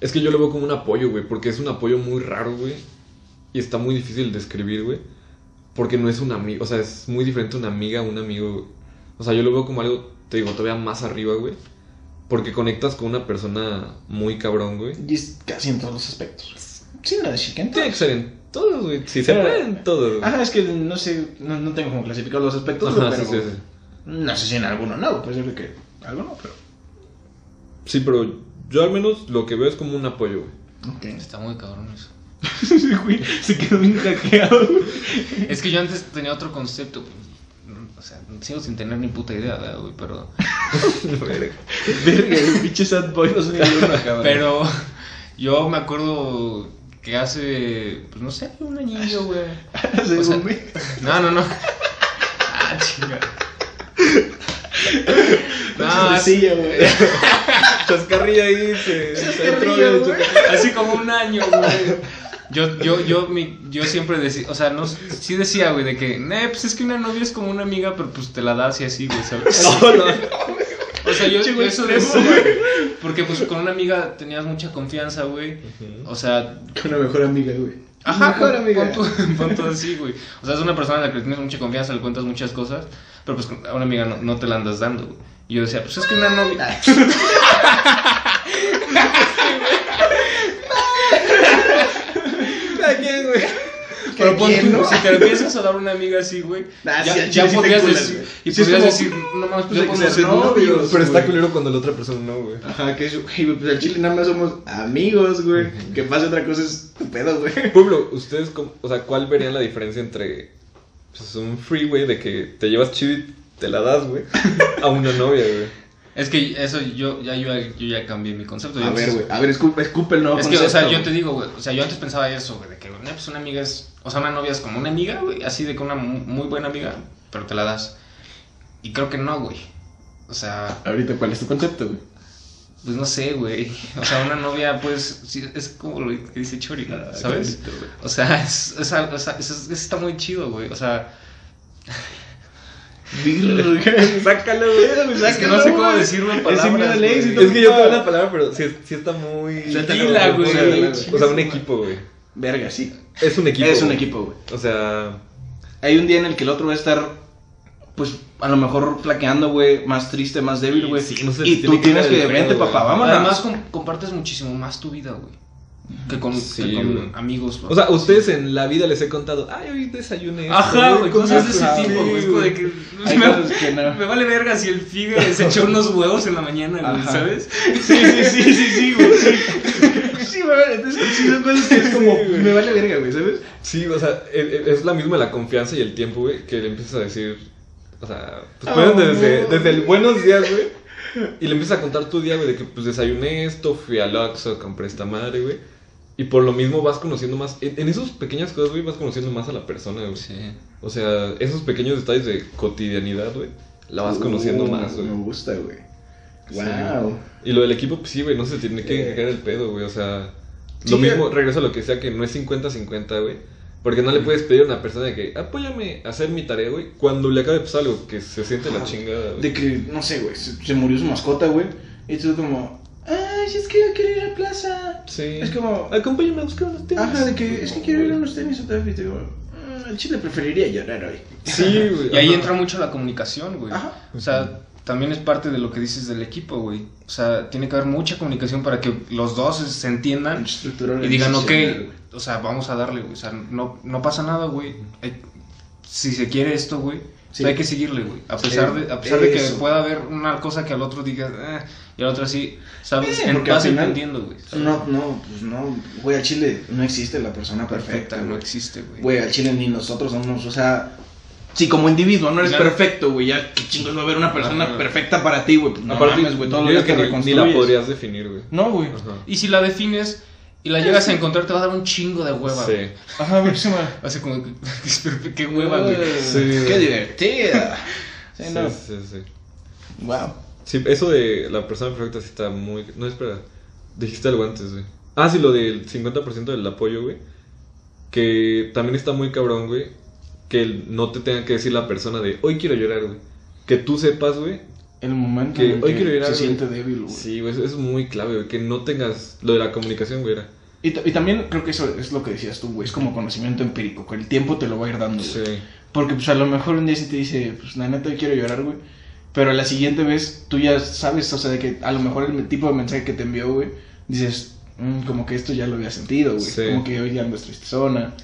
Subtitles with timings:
[0.00, 2.56] Es que yo lo veo como un apoyo, güey, porque es un apoyo muy raro,
[2.56, 2.74] güey.
[3.52, 4.98] Y está muy difícil de escribir, güey.
[5.74, 8.52] Porque no es una amiga, o sea, es muy diferente una amiga a un amigo,
[8.52, 8.64] güey.
[9.18, 11.54] O sea, yo lo veo como algo, te digo, todavía más arriba, güey.
[12.28, 14.96] Porque conectas con una persona muy cabrón, güey.
[15.06, 16.52] Y es casi en todos los aspectos.
[17.04, 17.98] Sin no decir que en Tiene que todos.
[17.98, 19.02] ser en todos, güey.
[19.06, 20.24] Si se Pero- puede en todos, güey.
[20.24, 23.42] Ajá, es que no sé, no, no tengo como clasificados los aspectos, Ajá, sí, pero
[23.42, 23.56] sí, sí.
[24.06, 25.74] no sé si en alguno no, puede ser que
[26.06, 26.54] alguno, pero...
[27.86, 28.40] Sí, pero
[28.70, 30.96] yo al menos lo que veo es como un apoyo, güey.
[30.96, 31.04] Ok.
[31.04, 32.08] Está muy cabrón eso.
[33.04, 34.82] Güey, se quedó bien hackeado, güey.
[35.48, 37.12] Es que yo antes tenía otro concepto, güey.
[37.98, 40.28] O sea, sigo sin tener ni puta idea, ¿verdad, güey, pero...
[41.26, 41.54] Verga,
[41.96, 44.22] el pinche sad boy 2001 cabrón.
[44.22, 44.62] Pero
[45.38, 46.68] yo me acuerdo
[47.04, 49.40] que hace, pues no sé, un añillo, güey.
[50.06, 50.72] Se o sea, bombe.
[51.02, 51.44] No, no, no.
[52.66, 53.20] Ah, chinga.
[55.78, 56.80] No, silla, güey.
[58.40, 60.22] Ahí, se, se Chascarrillo, entró, güey.
[60.50, 61.96] así como un año, güey.
[62.50, 66.18] Yo, yo, yo, mi, yo siempre decía, o sea, no, sí decía, güey, de que,
[66.18, 68.80] nah, pues es que una novia es como una amiga, pero pues te la das
[68.80, 69.66] y así, güey, ¿sabes?
[69.82, 70.04] No, no.
[71.06, 72.22] O sea, yo, yo güey eso decía,
[73.02, 75.58] porque pues con una amiga tenías mucha confianza, güey.
[76.06, 77.74] O sea, Con una mejor amiga, güey.
[78.04, 78.90] Ajá, mejor amiga.
[78.92, 80.14] pon así, güey.
[80.42, 82.52] O sea, es una persona a la que le tienes mucha confianza, le cuentas muchas
[82.52, 82.86] cosas,
[83.24, 85.18] pero pues a una amiga no, no te la andas dando, güey.
[85.48, 86.68] Y yo decía, pues es que una novia.
[92.86, 93.63] ¿A quién, güey?
[94.16, 94.88] Pero pon tú, no?
[94.88, 97.82] si te empiezas a dar una amiga así, güey, Ah, sí, ya, al ya podrías
[97.82, 98.28] culas, decir, güey.
[98.44, 100.88] y es podrías como- decir, no mames, pues hay que ser novios.
[100.92, 101.26] Pero está güey.
[101.26, 102.56] culero cuando la otra persona no, güey.
[102.64, 105.66] Ajá, que es, güey, pues al chile nada más somos amigos, güey.
[105.94, 107.52] Que pase otra cosa es tu pedo, güey.
[107.56, 110.50] Ejemplo, ustedes, cómo- o sea, ¿cuál verían la diferencia entre
[111.16, 114.24] pues, un freeway de que te llevas chido y te la das, güey,
[114.82, 115.83] a una novia, güey?
[116.14, 118.78] Es que eso yo ya, yo, yo ya cambié mi concepto.
[118.84, 121.10] A ver, güey, a ver, escupe, escupe el nuevo Es que, o sea, yo te
[121.10, 123.60] digo, güey, o sea, yo antes pensaba eso, güey, de que, no, pues una amiga
[123.60, 126.20] es, o sea, una novia es como una amiga, güey, así de que una mu-
[126.24, 126.94] muy buena amiga,
[127.30, 127.96] pero te la das.
[128.82, 129.56] Y creo que no, güey.
[130.28, 131.98] O sea, Ahorita, ¿cuál es tu concepto, güey?
[132.84, 133.72] pues no sé, güey.
[133.98, 137.58] O sea, una novia, pues, sí, es como lo que dice Chori, Ah, ¿sabes?
[138.02, 140.70] O sea, es, es, algo- o sea, eso, eso está muy chido, güey.
[140.70, 141.12] O sea,
[144.22, 145.24] Sácalo, güey.
[145.30, 147.00] es que no sé cómo decirlo en Es palabras.
[147.00, 147.40] éxito.
[147.40, 149.54] Es que yo tengo una palabra, pero sí, sí está muy...
[149.62, 150.50] Dila, güey,
[151.12, 151.98] O sea, un equipo, güey.
[152.34, 152.92] Verga, sí.
[153.20, 153.68] Es un equipo.
[153.68, 154.36] Es un equipo, güey.
[154.52, 155.18] O sea,
[155.82, 157.08] Hay un día en el que el otro va a estar,
[157.94, 161.02] pues, a lo mejor flaqueando, güey, más triste, más débil, güey.
[161.02, 163.14] Sí, no sé, y tú que tienes que, vente, papá, vámonos.
[163.14, 165.32] Además, com- compartes muchísimo más tu vida, güey.
[166.08, 169.48] Que con, Sí, que con amigos, o sea, ustedes en la vida les he contado,
[169.50, 170.44] ay, hoy desayuné.
[170.46, 171.64] esto, Ajá, güey, cosas de esto".
[171.64, 172.16] ese tipo, güey.
[172.18, 172.72] Es como de que.
[173.06, 173.94] Hay me, cosas que no.
[173.98, 177.12] me vale verga si el Figue se echó unos huevos en la mañana, güey, Ajá.
[177.12, 177.48] ¿sabes?
[177.82, 179.10] Sí, sí, sí, sí, sí, güey.
[179.18, 180.74] Sí, sí güey.
[180.74, 183.40] Entonces, sí, son cosas que es como, me vale verga, güey, ¿sabes?
[183.62, 186.62] Sí, o sea, e- e- es la misma la confianza y el tiempo, güey, que
[186.62, 187.38] le empiezas a decir,
[188.00, 189.48] o sea, pues Oh, pueden desde, no.
[189.48, 190.68] desde el buenos días, güey,
[191.40, 194.16] y le empiezas a contar tu día, güey, de que pues desayuné esto, fui al
[194.16, 195.56] Oxxo, compré esta madre, güey,
[196.16, 199.30] y por lo mismo vas conociendo más, en, en esas pequeñas cosas, güey, vas conociendo
[199.30, 200.16] más a la persona, güey.
[200.16, 200.34] Sí.
[200.80, 203.48] O sea, esos pequeños detalles de cotidianidad, güey,
[203.88, 205.06] la vas conociendo Uh, más, güey.
[205.08, 205.78] Me gusta, güey.
[206.50, 206.56] Sí.
[206.56, 207.18] Wow.
[207.44, 209.14] Y lo del equipo, pues sí, güey, no se tiene que Eh.
[209.14, 209.84] caer el pedo, güey.
[209.84, 210.30] O sea,
[210.84, 213.36] Sí, lo mismo, regreso a lo que sea, que no es 50-50, güey.
[213.82, 216.68] Porque no le puedes pedir a una persona de que apóyame a hacer mi tarea,
[216.70, 219.40] güey, cuando le acabe pues algo que se siente la chingada, güey.
[219.42, 221.66] De que, no sé, güey, se, se murió su mascota, güey.
[222.08, 225.02] Y tú como, ay, es que yo quiero ir a la plaza.
[225.06, 225.22] Sí.
[225.40, 227.04] Es como, Acompáñame a buscar unos tenis.
[227.04, 228.88] ajá, de que es que quiero ir a unos tenis otra vez.
[228.88, 231.16] Y te digo, "Mm, el chile preferiría llorar hoy.
[231.44, 232.08] Sí, güey.
[232.12, 232.34] Y ahí ajá.
[232.34, 233.72] entra mucho la comunicación, güey.
[233.72, 233.92] Ajá.
[234.14, 236.82] O sea, también es parte de lo que dices del equipo, güey.
[237.06, 240.44] O sea, tiene que haber mucha comunicación para que los dos se entiendan
[241.02, 241.50] y digan, ok,
[242.12, 243.12] o sea, vamos a darle, güey.
[243.12, 244.74] O sea, no, no pasa nada, güey.
[245.86, 247.00] Si se quiere esto, güey,
[247.34, 247.44] Sí.
[247.44, 248.20] hay que seguirle, güey.
[248.28, 251.02] A Sí, pesar, de, a pesar de que pueda haber una cosa que al otro
[251.02, 251.64] diga, eh,
[251.96, 253.18] y al otro así, ¿sabes?
[253.18, 254.36] Eh, En- porque vas entendiendo, güey.
[254.52, 259.02] No, no, pues no, güey, al chile no existe la persona perfecta, no existe, güey.
[259.02, 260.96] Güey, al chile ni nosotros somos, o sea,
[261.54, 262.58] si como individuo no eres Ya.
[262.58, 264.78] perfecto, güey, ya qué chingos va a haber una persona Ajá.
[264.78, 265.72] perfecta para ti, güey.
[265.74, 267.46] Pues no mames, güey, todo lo digo que te ni- ni, reconstruyes.
[267.48, 268.42] la podrías definir, güey.
[268.52, 268.88] No, güey.
[269.26, 270.22] Y si la defines
[270.64, 272.72] y la llegas a encontrar, te va a dar un chingo de hueva, Sí.
[272.72, 272.90] güey.
[273.18, 273.52] Ajá, me...
[274.02, 274.50] Así como, que,
[275.36, 275.94] qué hueva, güey.
[276.20, 276.38] Sí.
[276.66, 277.78] Qué divertida.
[278.36, 278.68] Sí, Sí, no.
[278.70, 279.18] sí, sí.
[280.00, 280.32] Wow.
[280.64, 282.84] Sí, eso de la persona perfecta sí está muy...
[282.96, 283.38] No, espera.
[283.96, 284.84] Dijiste algo antes, güey.
[285.14, 287.18] Ah, sí, lo del 50% del apoyo, güey.
[288.10, 289.88] Que también está muy cabrón, güey.
[290.48, 293.18] Que no te tenga que decir la persona de hoy quiero llorar, güey.
[293.66, 294.60] Que tú sepas, güey.
[295.04, 296.34] El momento Que en el hoy que se güey.
[296.34, 297.14] siente débil, güey.
[297.14, 298.48] Sí, güey, eso es muy clave, güey.
[298.48, 300.34] Que no tengas lo de la comunicación, güey.
[300.34, 300.48] Era.
[300.82, 302.86] Y, y también creo que eso es lo que decías tú, güey.
[302.86, 305.46] Es como conocimiento empírico, que el tiempo te lo va a ir dando, güey.
[305.46, 305.52] Sí.
[305.92, 308.62] Porque pues a lo mejor un día sí te dice, pues la neta quiero llorar,
[308.62, 308.76] güey.
[309.32, 312.48] Pero la siguiente vez tú ya sabes, o sea, de que a lo mejor el
[312.48, 313.68] tipo de mensaje que te envió, güey,
[314.08, 316.44] dices, "Mm, como que esto ya lo había sentido, güey.
[316.44, 316.62] Sí.
[316.70, 318.14] Como que hoy ya ando tristezona.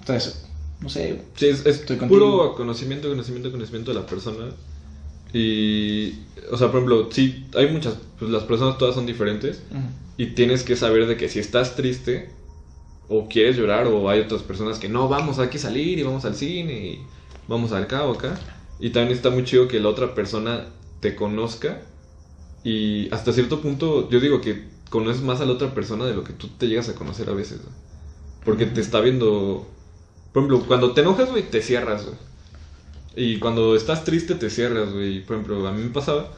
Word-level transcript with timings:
Entonces, 0.00 0.44
no 0.80 0.88
sé, 0.88 1.08
güey. 1.14 1.22
Sí, 1.36 1.46
es, 1.46 1.64
es 1.66 1.78
puro 2.08 2.54
conocimiento, 2.54 3.08
conocimiento, 3.08 3.50
conocimiento 3.50 3.92
de 3.92 4.00
la 4.00 4.06
persona. 4.06 4.46
Y, 5.32 6.14
o 6.50 6.56
sea, 6.56 6.68
por 6.68 6.76
ejemplo, 6.76 7.08
sí, 7.10 7.46
hay 7.56 7.70
muchas, 7.70 7.96
pues 8.18 8.30
las 8.30 8.44
personas 8.44 8.78
todas 8.78 8.94
son 8.94 9.06
diferentes. 9.06 9.62
Y 10.16 10.26
tienes 10.26 10.62
que 10.62 10.76
saber 10.76 11.06
de 11.06 11.16
que 11.16 11.28
si 11.28 11.38
estás 11.38 11.74
triste 11.74 12.30
o 13.08 13.28
quieres 13.28 13.56
llorar 13.56 13.86
o 13.86 14.08
hay 14.08 14.20
otras 14.20 14.42
personas 14.42 14.78
que 14.78 14.88
no, 14.88 15.08
vamos, 15.08 15.38
hay 15.38 15.48
que 15.48 15.58
salir 15.58 15.98
y 15.98 16.02
vamos 16.02 16.24
al 16.24 16.34
cine 16.34 16.72
y 16.72 17.02
vamos 17.48 17.72
al 17.72 17.86
cabo 17.86 18.12
acá. 18.12 18.38
Y 18.78 18.90
también 18.90 19.16
está 19.16 19.30
muy 19.30 19.44
chido 19.44 19.68
que 19.68 19.80
la 19.80 19.88
otra 19.88 20.14
persona 20.14 20.66
te 21.00 21.14
conozca 21.14 21.82
y 22.64 23.12
hasta 23.12 23.32
cierto 23.32 23.60
punto 23.60 24.08
yo 24.08 24.20
digo 24.20 24.40
que 24.40 24.64
conoces 24.88 25.22
más 25.22 25.40
a 25.40 25.46
la 25.46 25.52
otra 25.52 25.74
persona 25.74 26.04
de 26.04 26.14
lo 26.14 26.22
que 26.22 26.32
tú 26.32 26.48
te 26.48 26.68
llegas 26.68 26.88
a 26.88 26.94
conocer 26.94 27.28
a 27.28 27.32
veces. 27.32 27.60
¿no? 27.64 27.70
Porque 28.44 28.66
te 28.66 28.80
está 28.80 29.00
viendo, 29.00 29.66
por 30.32 30.44
ejemplo, 30.44 30.66
cuando 30.66 30.92
te 30.92 31.00
enojas, 31.00 31.30
güey, 31.30 31.42
te 31.48 31.62
cierras, 31.62 32.04
güey. 32.04 32.16
Y 33.16 33.38
cuando 33.38 33.76
estás 33.76 34.04
triste 34.04 34.34
te 34.34 34.50
cierras, 34.50 34.92
güey. 34.92 35.20
Por 35.24 35.36
ejemplo, 35.36 35.66
a 35.66 35.72
mí 35.72 35.82
me 35.82 35.90
pasaba 35.90 36.32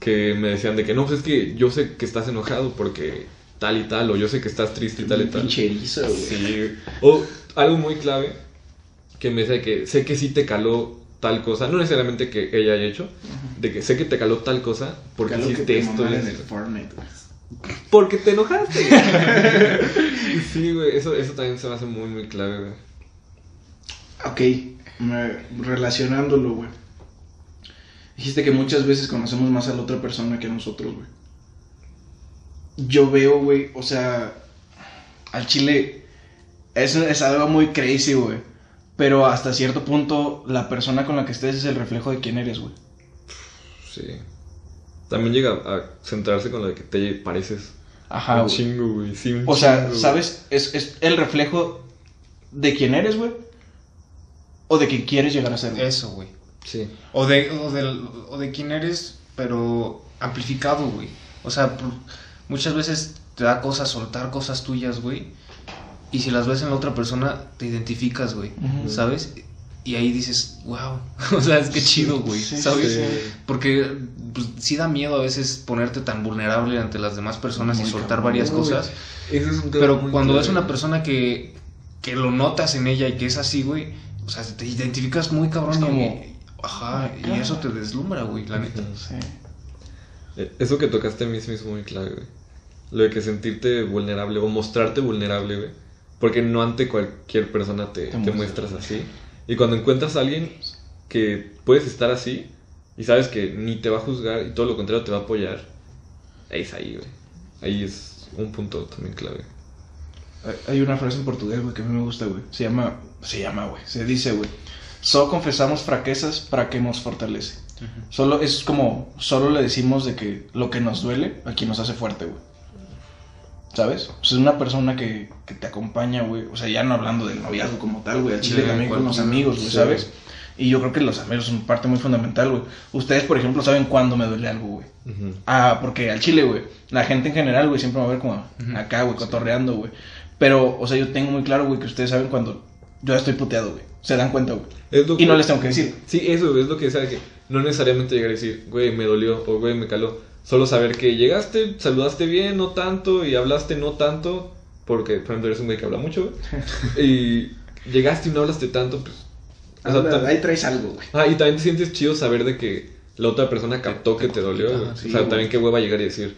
que 0.00 0.34
me 0.34 0.48
decían 0.48 0.76
de 0.76 0.84
que 0.84 0.94
no, 0.94 1.06
pues 1.06 1.18
es 1.18 1.24
que 1.24 1.54
yo 1.56 1.70
sé 1.70 1.96
que 1.96 2.04
estás 2.04 2.28
enojado 2.28 2.72
porque 2.72 3.26
tal 3.58 3.78
y 3.78 3.84
tal, 3.84 4.10
o 4.10 4.16
yo 4.16 4.28
sé 4.28 4.40
que 4.40 4.48
estás 4.48 4.74
triste 4.74 5.02
y 5.02 5.04
tal 5.06 5.22
y 5.22 5.26
tal. 5.26 5.48
erizo, 5.50 6.02
güey. 6.02 6.14
Sí. 6.14 6.74
O 7.00 7.24
algo 7.54 7.78
muy 7.78 7.96
clave 7.96 8.32
que 9.18 9.30
me 9.30 9.42
decía 9.42 9.62
que 9.62 9.86
sé 9.86 10.04
que 10.04 10.16
sí 10.16 10.30
te 10.30 10.44
caló 10.44 11.00
tal 11.20 11.42
cosa, 11.42 11.66
no 11.68 11.78
necesariamente 11.78 12.28
que 12.28 12.50
ella 12.52 12.74
haya 12.74 12.84
hecho, 12.84 13.08
de 13.58 13.72
que 13.72 13.80
sé 13.80 13.96
que 13.96 14.04
te 14.04 14.18
caló 14.18 14.38
tal 14.38 14.60
cosa 14.60 14.98
porque 15.16 15.34
Caló 15.34 15.46
que 15.46 15.52
hiciste 15.52 15.72
te 15.72 15.78
esto 15.78 16.06
en 16.06 16.14
el. 16.14 16.36
Fortnite. 16.36 16.94
Porque 17.90 18.18
te 18.18 18.32
enojaste. 18.32 18.80
sí, 20.52 20.72
güey, 20.72 20.96
eso, 20.96 21.14
eso 21.14 21.32
también 21.32 21.58
se 21.58 21.68
me 21.68 21.74
hace 21.74 21.86
muy, 21.86 22.08
muy 22.08 22.28
clave, 22.28 22.58
güey. 22.58 22.72
Ok, 24.24 24.75
relacionándolo, 25.60 26.54
güey. 26.54 26.68
Dijiste 28.16 28.42
que 28.44 28.50
muchas 28.50 28.86
veces 28.86 29.08
conocemos 29.08 29.50
más 29.50 29.68
a 29.68 29.74
la 29.74 29.82
otra 29.82 30.00
persona 30.00 30.38
que 30.38 30.46
a 30.46 30.50
nosotros, 30.50 30.94
güey. 30.94 31.06
Yo 32.78 33.10
veo, 33.10 33.40
güey, 33.40 33.70
o 33.74 33.82
sea, 33.82 34.32
al 35.32 35.46
chile 35.46 36.04
es, 36.74 36.96
es 36.96 37.22
algo 37.22 37.48
muy 37.48 37.68
crazy, 37.68 38.14
güey. 38.14 38.38
Pero 38.96 39.26
hasta 39.26 39.52
cierto 39.52 39.84
punto, 39.84 40.44
la 40.46 40.68
persona 40.70 41.04
con 41.04 41.16
la 41.16 41.26
que 41.26 41.32
estés 41.32 41.56
es 41.56 41.64
el 41.66 41.74
reflejo 41.74 42.10
de 42.10 42.20
quién 42.20 42.38
eres, 42.38 42.58
güey. 42.58 42.72
Sí. 43.90 44.06
También 45.10 45.34
llega 45.34 45.52
a 45.52 45.90
centrarse 46.02 46.50
con 46.50 46.66
de 46.66 46.74
que 46.74 46.82
te 46.82 47.12
pareces 47.14 47.72
Ajá, 48.08 48.36
un 48.36 48.46
güey. 48.46 48.56
chingo, 48.56 48.94
güey. 48.94 49.14
Sí, 49.14 49.32
un 49.34 49.44
O 49.46 49.54
sea, 49.54 49.86
güey. 49.86 49.98
¿sabes? 49.98 50.46
Es, 50.50 50.74
es 50.74 50.96
el 51.02 51.16
reflejo 51.18 51.84
de 52.52 52.74
quién 52.74 52.94
eres, 52.94 53.16
güey. 53.16 53.32
O 54.68 54.78
de 54.78 54.88
quién 54.88 55.02
quieres 55.02 55.32
llegar 55.32 55.52
a 55.52 55.58
ser, 55.58 55.72
güey. 55.74 55.86
Eso, 55.86 56.10
güey. 56.10 56.28
Sí. 56.64 56.88
O 57.12 57.26
de, 57.26 57.50
o, 57.50 57.70
del- 57.70 58.08
o 58.28 58.38
de 58.38 58.50
quién 58.50 58.72
eres, 58.72 59.16
pero 59.36 60.02
amplificado, 60.20 60.86
güey. 60.88 61.08
O 61.44 61.50
sea, 61.50 61.76
por- 61.76 61.92
muchas 62.48 62.74
veces 62.74 63.14
te 63.36 63.44
da 63.44 63.60
cosas 63.60 63.88
soltar 63.90 64.30
cosas 64.30 64.64
tuyas, 64.64 65.00
güey. 65.00 65.28
Y 66.12 66.20
si 66.20 66.30
las 66.30 66.46
ves 66.46 66.62
en 66.62 66.70
la 66.70 66.76
otra 66.76 66.94
persona, 66.94 67.42
te 67.58 67.66
identificas, 67.66 68.34
güey. 68.34 68.52
¿Sabes? 68.88 69.34
Y 69.84 69.94
ahí 69.94 70.10
dices, 70.10 70.58
wow. 70.64 70.98
o 71.36 71.40
sea, 71.40 71.58
es 71.58 71.70
que 71.70 71.80
chido, 71.82 72.18
güey. 72.20 72.40
Sí, 72.40 72.60
¿Sabes? 72.60 72.94
sí. 72.94 73.30
Porque 73.46 73.98
pues, 74.32 74.46
sí 74.58 74.76
da 74.76 74.88
miedo 74.88 75.14
a 75.16 75.20
veces 75.22 75.62
ponerte 75.64 76.00
tan 76.00 76.24
vulnerable 76.24 76.78
ante 76.80 76.98
las 76.98 77.14
demás 77.14 77.36
personas 77.36 77.78
y 77.78 77.82
Muy 77.82 77.90
soltar 77.90 78.08
cabrón, 78.08 78.24
varias 78.24 78.50
güey. 78.50 78.62
cosas. 78.62 78.90
Ese 79.30 79.50
es 79.50 79.56
un 79.56 79.70
tema 79.70 79.78
Pero 79.80 80.10
cuando 80.10 80.34
ves 80.34 80.48
una 80.48 80.66
persona 80.66 81.02
que, 81.04 81.54
que 82.02 82.16
lo 82.16 82.30
notas 82.32 82.74
en 82.74 82.86
ella 82.88 83.06
y 83.08 83.16
que 83.16 83.26
es 83.26 83.36
así, 83.36 83.62
güey, 83.62 83.92
o 84.26 84.28
sea, 84.28 84.42
te 84.44 84.66
identificas 84.66 85.32
muy 85.32 85.48
cabrón 85.48 85.74
Es 85.74 85.78
y- 85.80 85.82
como- 85.82 86.36
Ajá, 86.62 87.12
y 87.24 87.30
eso 87.38 87.56
te 87.58 87.68
deslumbra, 87.68 88.22
güey, 88.22 88.46
la 88.46 88.58
neta. 88.58 88.82
Sí. 88.96 89.14
Eh, 90.36 90.52
Eso 90.58 90.78
que 90.78 90.88
tocaste 90.88 91.24
a 91.24 91.26
mí 91.28 91.40
se 91.40 91.48
me 91.48 91.54
hizo 91.54 91.66
muy 91.66 91.82
clave, 91.82 92.10
güey. 92.10 92.26
Lo 92.90 93.02
de 93.04 93.10
que 93.10 93.20
sentirte 93.20 93.82
vulnerable 93.84 94.38
o 94.40 94.48
mostrarte 94.48 95.00
vulnerable, 95.00 95.56
güey. 95.56 95.70
Porque 96.18 96.42
no 96.42 96.62
ante 96.62 96.88
cualquier 96.88 97.52
persona 97.52 97.92
te, 97.92 98.06
Te 98.06 98.10
te 98.12 98.16
muestras. 98.18 98.70
muestras 98.70 98.72
así. 98.72 99.02
Y 99.46 99.54
cuando 99.56 99.76
encuentras 99.76 100.16
a 100.16 100.20
alguien 100.20 100.50
que 101.08 101.52
puedes 101.64 101.86
estar 101.86 102.10
así 102.10 102.46
y 102.96 103.04
sabes 103.04 103.28
que 103.28 103.52
ni 103.52 103.76
te 103.76 103.90
va 103.90 103.98
a 103.98 104.00
juzgar 104.00 104.46
y 104.46 104.50
todo 104.54 104.66
lo 104.66 104.76
contrario 104.76 105.04
te 105.04 105.10
va 105.12 105.18
a 105.18 105.20
apoyar, 105.22 105.62
ahí 106.50 106.62
es 106.62 106.72
ahí, 106.74 106.96
güey. 106.96 107.08
Ahí 107.62 107.84
es 107.84 108.28
un 108.36 108.50
punto 108.50 108.84
también 108.84 109.14
clave. 109.14 109.44
Hay- 110.68 110.80
una 110.80 110.96
frase 110.96 111.18
en 111.18 111.24
portugués, 111.24 111.60
güey, 111.62 111.74
que 111.74 111.82
a 111.82 111.84
mí 111.84 111.94
me 111.94 112.02
gusta, 112.02 112.26
güey. 112.26 112.42
Se 112.50 112.64
llama, 112.64 112.94
se 113.22 113.40
llama, 113.40 113.66
güey. 113.66 113.82
Se 113.86 114.04
dice, 114.04 114.32
güey. 114.32 114.48
Solo 115.00 115.30
confesamos 115.30 115.82
fraquezas 115.82 116.40
para 116.40 116.68
que 116.70 116.80
nos 116.80 117.00
fortalece. 117.00 117.58
Solo 118.10 118.40
es 118.40 118.64
como, 118.64 119.12
solo 119.18 119.50
le 119.50 119.62
decimos 119.62 120.04
de 120.06 120.14
que 120.16 120.48
lo 120.54 120.70
que 120.70 120.80
nos 120.80 121.02
duele 121.02 121.42
a 121.44 121.52
quien 121.52 121.68
nos 121.68 121.78
hace 121.78 121.92
fuerte, 121.92 122.24
güey. 122.24 122.38
¿Sabes? 123.74 124.08
O 124.08 124.24
sea, 124.24 124.38
es 124.38 124.42
una 124.42 124.58
persona 124.58 124.96
que, 124.96 125.28
que 125.44 125.54
te 125.54 125.66
acompaña, 125.66 126.22
güey. 126.22 126.44
O 126.50 126.56
sea, 126.56 126.68
ya 126.68 126.82
no 126.82 126.94
hablando 126.94 127.26
del 127.26 127.42
noviazgo 127.42 127.78
como 127.78 128.00
tal, 128.00 128.22
güey. 128.22 128.34
Al 128.34 128.40
chile 128.40 128.62
Sí, 128.62 128.68
también 128.68 128.88
con 128.90 129.04
los 129.04 129.18
amigos, 129.18 129.56
güey, 129.56 129.68
sí. 129.68 129.76
¿sabes? 129.76 130.10
Y 130.56 130.70
yo 130.70 130.80
creo 130.80 130.92
que 130.94 131.02
los 131.02 131.18
amigos 131.18 131.44
son 131.44 131.60
parte 131.66 131.86
muy 131.86 131.98
fundamental, 131.98 132.48
güey. 132.48 132.62
Ustedes, 132.94 133.24
por 133.24 133.36
ejemplo, 133.36 133.62
saben 133.62 133.84
cuándo 133.84 134.16
me 134.16 134.24
duele 134.24 134.48
algo, 134.48 134.66
güey. 134.68 134.86
Ah, 135.46 135.78
porque 135.82 136.10
al 136.10 136.20
chile, 136.20 136.44
güey, 136.44 136.62
la 136.88 137.04
gente 137.04 137.28
en 137.28 137.34
general, 137.34 137.68
güey, 137.68 137.78
siempre 137.78 138.00
me 138.00 138.06
va 138.06 138.12
a 138.12 138.16
ver 138.16 138.22
como 138.22 138.44
acá, 138.78 139.02
güey, 139.02 139.16
cotorreando, 139.16 139.74
güey. 139.74 139.90
Pero, 140.38 140.78
o 140.78 140.86
sea, 140.86 140.96
yo 140.96 141.08
tengo 141.08 141.30
muy 141.30 141.42
claro, 141.42 141.66
güey, 141.66 141.80
que 141.80 141.86
ustedes 141.86 142.10
saben 142.10 142.28
cuando 142.28 142.62
yo 143.02 143.14
estoy 143.14 143.34
puteado, 143.34 143.72
güey. 143.72 143.82
Se 144.02 144.16
dan 144.16 144.30
cuenta, 144.30 144.52
güey. 144.52 144.66
Es 144.90 145.06
lo 145.06 145.18
Y 145.18 145.26
no 145.26 145.36
les 145.36 145.46
tengo 145.46 145.60
que 145.60 145.68
decir. 145.68 145.94
Sí, 146.06 146.22
eso 146.28 146.56
es 146.58 146.66
lo 146.66 146.76
que 146.76 146.86
decía 146.86 147.08
que 147.08 147.18
no 147.48 147.62
necesariamente 147.62 148.14
llegar 148.14 148.30
a 148.30 148.34
decir, 148.34 148.66
güey, 148.68 148.94
me 148.94 149.04
dolió 149.04 149.42
o 149.46 149.58
güey, 149.58 149.74
me 149.74 149.86
caló. 149.86 150.20
Solo 150.44 150.66
saber 150.66 150.96
que 150.96 151.16
llegaste, 151.16 151.74
saludaste 151.78 152.26
bien, 152.26 152.56
no 152.56 152.68
tanto, 152.68 153.24
y 153.24 153.34
hablaste 153.34 153.76
no 153.76 153.92
tanto, 153.92 154.54
porque, 154.84 155.14
por 155.14 155.32
ejemplo, 155.32 155.48
eres 155.48 155.60
un 155.60 155.66
güey 155.66 155.78
que 155.78 155.84
habla 155.84 155.98
mucho, 155.98 156.30
güey. 156.30 157.04
y 157.06 157.90
llegaste 157.90 158.28
y 158.28 158.32
no 158.32 158.42
hablaste 158.42 158.68
tanto, 158.68 159.02
pues. 159.02 159.16
o 159.84 160.02
sea, 160.02 160.28
ahí 160.28 160.40
traes 160.40 160.64
algo, 160.64 160.90
güey. 160.90 161.06
Ah, 161.12 161.26
y 161.26 161.34
también 161.34 161.56
te 161.56 161.62
sientes 161.62 161.92
chido 161.92 162.14
saber 162.14 162.44
de 162.44 162.56
que 162.56 162.90
la 163.16 163.28
otra 163.28 163.50
persona 163.50 163.82
captó 163.82 164.16
que 164.16 164.28
te 164.28 164.40
dolió, 164.40 164.70
güey. 164.70 164.84
Ajá, 164.84 164.96
sí, 164.96 165.08
o 165.08 165.10
sea, 165.10 165.20
güey. 165.20 165.30
también 165.30 165.50
qué 165.50 165.58
hueva 165.58 165.80
llegar 165.80 166.00
y 166.00 166.04
decir, 166.04 166.36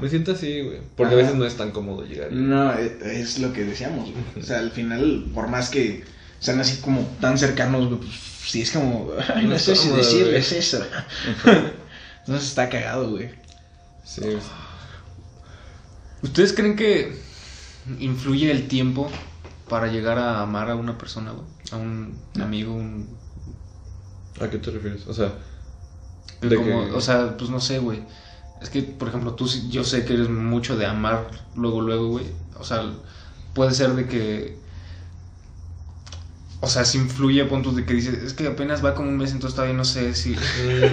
me 0.00 0.08
siento 0.08 0.32
así, 0.32 0.60
güey. 0.62 0.78
Porque 0.96 1.14
a 1.14 1.16
veces 1.18 1.34
no 1.34 1.44
es 1.44 1.56
tan 1.56 1.70
cómodo 1.70 2.04
llegar. 2.04 2.32
No, 2.32 2.72
e- 2.78 3.20
es 3.20 3.38
lo 3.38 3.52
que 3.52 3.64
decíamos, 3.64 4.10
güey. 4.10 4.24
O 4.38 4.42
sea, 4.42 4.58
al 4.58 4.70
final, 4.70 5.26
por 5.34 5.48
más 5.48 5.70
que 5.70 6.04
sean 6.38 6.60
así 6.60 6.80
como 6.80 7.02
tan 7.20 7.38
cercanos, 7.38 7.86
güey, 7.88 8.00
pues 8.00 8.12
sí 8.46 8.62
es 8.62 8.70
como, 8.72 9.10
ay, 9.34 9.44
no 9.44 9.50
No 9.50 9.58
sé 9.58 9.76
si 9.76 9.82
cómodo, 9.88 9.98
decirles 9.98 10.52
eso. 10.52 10.84
Entonces 12.20 12.48
está 12.48 12.68
cagado, 12.68 13.10
güey. 13.10 13.30
Sí, 14.04 14.22
¿Ustedes 16.22 16.52
creen 16.52 16.76
que 16.76 17.16
influye 17.98 18.50
el 18.50 18.68
tiempo 18.68 19.10
para 19.68 19.86
llegar 19.86 20.18
a 20.18 20.42
amar 20.42 20.70
a 20.70 20.74
una 20.74 20.98
persona, 20.98 21.32
güey? 21.32 21.46
A 21.72 21.76
un 21.76 22.18
amigo, 22.40 22.74
un... 22.74 23.08
¿A 24.40 24.48
qué 24.50 24.58
te 24.58 24.70
refieres? 24.70 25.06
O 25.06 25.14
sea, 25.14 25.32
De 26.42 26.56
como- 26.56 26.86
que- 26.86 26.92
O 26.92 27.00
sea, 27.00 27.36
pues 27.36 27.50
no 27.50 27.60
sé, 27.60 27.78
güey. 27.78 28.00
Es 28.62 28.68
que, 28.70 28.82
por 28.82 29.08
ejemplo, 29.08 29.34
tú, 29.34 29.48
sí- 29.48 29.68
yo 29.70 29.84
sé 29.84 30.04
que 30.04 30.14
eres 30.14 30.28
mucho 30.28 30.76
de 30.76 30.86
amar 30.86 31.28
luego, 31.56 31.80
luego, 31.80 32.08
güey. 32.08 32.26
O 32.58 32.64
sea, 32.64 32.82
puede 33.54 33.72
ser 33.74 33.90
de 33.94 34.06
que... 34.06 34.58
O 36.62 36.68
sea, 36.68 36.84
si 36.84 36.98
influye 36.98 37.40
a 37.40 37.48
puntos 37.48 37.74
de 37.74 37.86
que 37.86 37.94
dices, 37.94 38.22
es 38.22 38.34
que 38.34 38.46
apenas 38.46 38.84
va 38.84 38.94
como 38.94 39.08
un 39.08 39.16
mes, 39.16 39.32
entonces 39.32 39.54
todavía 39.54 39.74
no 39.74 39.84
sé 39.86 40.14
si... 40.14 40.36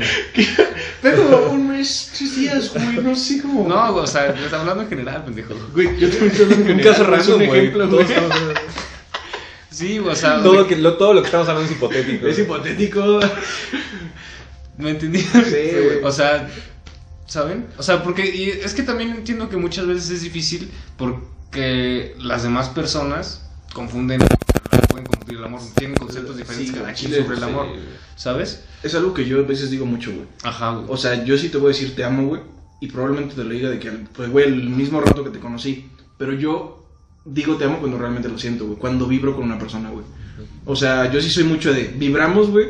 Pero 1.02 1.52
un 1.52 1.68
mes, 1.68 2.12
tres 2.18 2.36
días, 2.38 2.72
güey, 2.74 3.04
no 3.04 3.14
sé 3.16 3.42
cómo. 3.42 3.68
No, 3.68 3.92
güey, 3.92 4.04
o 4.06 4.08
sea, 4.08 4.28
estás 4.28 4.54
hablando 4.54 4.84
en 4.84 4.90
general, 4.90 5.26
pendejo. 5.26 5.54
Güey, 5.74 6.00
yo 6.00 6.10
también 6.10 6.32
estoy 6.32 6.46
hablando 6.46 6.70
en 6.72 6.78
un 6.78 6.84
caso 6.84 7.04
general, 7.04 7.20
es 7.20 7.28
un 7.28 7.40
random, 7.42 7.94
güey. 8.46 8.56
Sí, 9.70 9.98
güey, 10.00 10.14
o 10.14 10.16
sea... 10.16 10.42
todo, 10.42 10.54
lo 10.54 10.68
que, 10.68 10.76
lo- 10.78 10.96
todo 10.98 11.14
lo 11.14 11.22
que 11.22 11.26
estamos 11.28 11.48
hablando 11.50 11.70
es 11.70 11.78
hipotético. 11.78 12.28
Es 12.28 12.36
güey. 12.38 12.42
hipotético. 12.46 13.20
¿Me 14.78 14.92
entendí? 14.92 15.22
güey. 15.34 16.02
O 16.04 16.12
sea, 16.12 16.50
¿saben? 17.28 17.68
O 17.78 17.84
sea, 17.84 18.04
porque 18.04 18.26
y 18.26 18.50
es 18.50 18.74
que 18.74 18.84
también 18.84 19.12
entiendo 19.12 19.50
que 19.50 19.58
muchas 19.58 19.86
veces 19.86 20.10
es 20.10 20.22
difícil 20.24 20.72
porque 20.98 22.16
las 22.20 22.44
demás 22.44 22.70
personas 22.70 23.48
confunden, 23.74 24.20
pueden 24.90 25.06
confundir 25.06 25.38
el 25.38 25.44
amor, 25.44 25.62
tienen 25.76 25.98
conceptos 25.98 26.38
diferentes 26.38 26.74
Sí, 26.74 26.80
cada 26.80 26.94
quien 26.94 27.14
sobre 27.14 27.38
el 27.38 27.44
amor. 27.44 27.68
¿sabes? 28.18 28.64
Es 28.84 28.96
algo 28.96 29.14
que 29.14 29.26
yo 29.26 29.40
a 29.40 29.44
veces 29.44 29.70
digo 29.70 29.86
mucho, 29.86 30.12
güey. 30.12 30.28
Ajá, 30.44 30.72
güey. 30.72 30.86
O 30.90 30.98
sea, 30.98 31.24
yo 31.24 31.38
sí 31.38 31.50
te 31.50 31.58
voy 31.58 31.68
a 31.68 31.74
decir 31.74 31.96
te 31.96 32.04
amo, 32.04 32.28
güey. 32.28 32.42
Y 32.82 32.88
probablemente 32.88 33.36
te 33.36 33.44
lo 33.44 33.50
diga 33.50 33.70
de 33.70 33.80
que, 33.80 33.90
pues, 33.92 34.30
güey, 34.30 34.46
el 34.46 34.70
mismo 34.70 35.00
rato 35.00 35.24
que 35.24 35.30
te 35.30 35.40
conocí. 35.40 35.90
Pero 36.18 36.34
yo 36.34 36.86
digo 37.26 37.58
te 37.58 37.66
amo 37.66 37.80
cuando 37.80 37.98
realmente 37.98 38.28
lo 38.28 38.38
siento, 38.38 38.66
güey. 38.66 38.78
Cuando 38.78 39.08
vibro 39.08 39.36
con 39.36 39.46
una 39.46 39.60
persona, 39.60 39.90
güey. 39.90 40.06
O 40.66 40.76
sea, 40.76 41.12
yo 41.12 41.22
sí 41.22 41.30
soy 41.30 41.44
mucho 41.44 41.72
de 41.74 41.84
vibramos, 41.84 42.50
güey. 42.50 42.70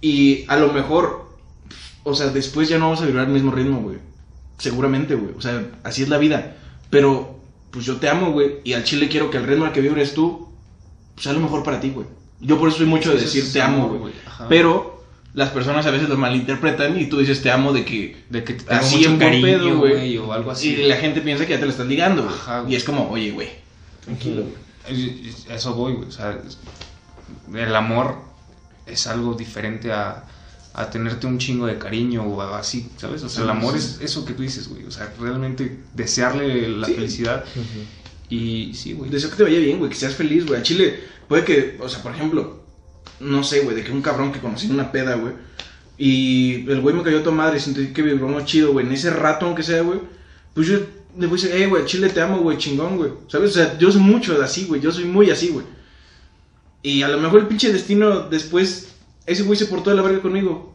Y 0.00 0.44
a 0.48 0.56
lo 0.56 0.72
mejor, 0.72 1.27
o 2.08 2.14
sea, 2.14 2.28
después 2.28 2.68
ya 2.68 2.78
no 2.78 2.86
vamos 2.86 3.02
a 3.02 3.06
vibrar 3.06 3.26
al 3.26 3.32
mismo 3.32 3.50
ritmo, 3.50 3.80
güey. 3.80 3.98
Seguramente, 4.58 5.14
güey. 5.14 5.34
O 5.36 5.40
sea, 5.40 5.64
así 5.84 6.02
es 6.02 6.08
la 6.08 6.18
vida. 6.18 6.56
Pero, 6.90 7.40
pues 7.70 7.84
yo 7.84 7.96
te 7.96 8.08
amo, 8.08 8.32
güey. 8.32 8.60
Y 8.64 8.72
al 8.72 8.84
chile 8.84 9.08
quiero 9.08 9.30
que 9.30 9.36
el 9.36 9.46
ritmo 9.46 9.64
al 9.64 9.72
que 9.72 9.80
vibres 9.80 10.14
tú 10.14 10.48
sea 11.16 11.32
lo 11.32 11.40
mejor 11.40 11.62
para 11.62 11.80
ti, 11.80 11.90
güey. 11.90 12.06
Yo 12.40 12.58
por 12.58 12.68
eso 12.68 12.78
soy 12.78 12.86
mucho 12.86 13.10
de 13.10 13.20
decir 13.20 13.52
te 13.52 13.60
amo, 13.60 13.88
güey. 13.88 14.12
Pero 14.48 15.04
las 15.34 15.50
personas 15.50 15.86
a 15.86 15.90
veces 15.90 16.08
lo 16.08 16.16
malinterpretan 16.16 16.98
y 16.98 17.06
tú 17.06 17.18
dices 17.18 17.42
te 17.42 17.50
amo 17.50 17.72
de 17.72 17.84
que 17.84 18.24
de 18.30 18.44
que 18.44 18.54
te 18.54 18.64
tengo 18.64 18.80
así 18.80 18.96
mucho 18.96 19.10
en 19.10 19.18
cariño, 19.18 19.46
pedo, 19.46 19.78
güey. 19.78 20.16
o 20.18 20.32
algo 20.32 20.50
así. 20.50 20.70
y 20.70 20.86
la 20.86 20.96
gente 20.96 21.20
piensa 21.20 21.46
que 21.46 21.52
ya 21.52 21.60
te 21.60 21.66
lo 21.66 21.70
estás 21.70 21.86
ligando, 21.86 22.22
güey. 22.22 22.34
Ajá, 22.34 22.60
güey. 22.60 22.72
Y 22.72 22.76
es 22.76 22.84
como, 22.84 23.10
oye, 23.10 23.32
güey, 23.32 23.48
tranquilo, 24.04 24.42
güey. 24.42 25.32
Eso 25.50 25.74
voy, 25.74 25.94
güey. 25.94 26.08
O 26.08 26.12
sea, 26.12 26.38
el 27.52 27.76
amor 27.76 28.16
es 28.86 29.06
algo 29.06 29.34
diferente 29.34 29.92
a, 29.92 30.24
a 30.74 30.90
tenerte 30.90 31.26
un 31.26 31.38
chingo 31.38 31.66
de 31.66 31.78
cariño 31.78 32.22
o 32.24 32.40
así, 32.40 32.88
¿sabes? 32.96 33.22
O 33.24 33.28
sea, 33.28 33.44
el 33.44 33.50
amor 33.50 33.76
es 33.76 33.98
eso 34.00 34.24
que 34.24 34.32
tú 34.32 34.42
dices, 34.42 34.68
güey. 34.68 34.84
O 34.84 34.90
sea, 34.90 35.12
realmente 35.20 35.80
desearle 35.94 36.68
la 36.68 36.86
Sí. 36.86 36.94
felicidad. 36.94 37.44
Y 38.28 38.72
sí, 38.74 38.92
güey. 38.92 39.10
Deseo 39.10 39.30
que 39.30 39.36
te 39.36 39.42
vaya 39.44 39.58
bien, 39.58 39.78
güey, 39.78 39.90
que 39.90 39.96
seas 39.96 40.14
feliz, 40.14 40.46
güey. 40.46 40.60
A 40.60 40.62
Chile, 40.62 41.00
puede 41.28 41.44
que, 41.44 41.78
o 41.80 41.88
sea, 41.88 42.02
por 42.02 42.12
ejemplo, 42.14 42.62
no 43.20 43.42
sé, 43.42 43.60
güey, 43.60 43.74
de 43.74 43.82
que 43.84 43.90
un 43.92 44.02
cabrón 44.02 44.32
que 44.32 44.40
conocí 44.40 44.66
en 44.66 44.74
una 44.74 44.92
peda, 44.92 45.16
güey. 45.16 45.32
Y 45.96 46.70
el 46.70 46.80
güey 46.80 46.94
me 46.94 47.02
cayó 47.02 47.18
a 47.20 47.22
tu 47.24 47.32
madre, 47.32 47.58
sentí 47.58 47.88
que 47.88 48.02
vibró 48.02 48.28
muy 48.28 48.44
chido, 48.44 48.72
güey. 48.72 48.86
En 48.86 48.92
ese 48.92 49.10
rato, 49.10 49.46
aunque 49.46 49.62
sea, 49.64 49.82
güey, 49.82 50.00
pues 50.54 50.68
yo 50.68 50.78
le 51.18 51.26
voy 51.26 51.38
a 51.38 51.42
decir, 51.42 51.50
hey, 51.58 51.66
güey, 51.68 51.84
Chile 51.86 52.08
te 52.10 52.20
amo, 52.20 52.38
güey, 52.38 52.56
chingón, 52.58 52.96
güey. 52.98 53.10
¿Sabes? 53.26 53.50
O 53.50 53.54
sea, 53.54 53.76
yo 53.78 53.90
soy 53.90 54.02
mucho 54.02 54.40
así, 54.40 54.66
güey. 54.66 54.80
Yo 54.80 54.92
soy 54.92 55.04
muy 55.06 55.30
así, 55.30 55.48
güey. 55.48 55.66
Y 56.82 57.02
a 57.02 57.08
lo 57.08 57.18
mejor 57.18 57.40
el 57.40 57.46
pinche 57.48 57.72
destino 57.72 58.28
después, 58.28 58.94
ese 59.28 59.42
güey 59.44 59.58
se 59.58 59.66
portó 59.66 59.90
de 59.90 59.96
la 59.96 60.02
verga 60.02 60.20
conmigo. 60.20 60.74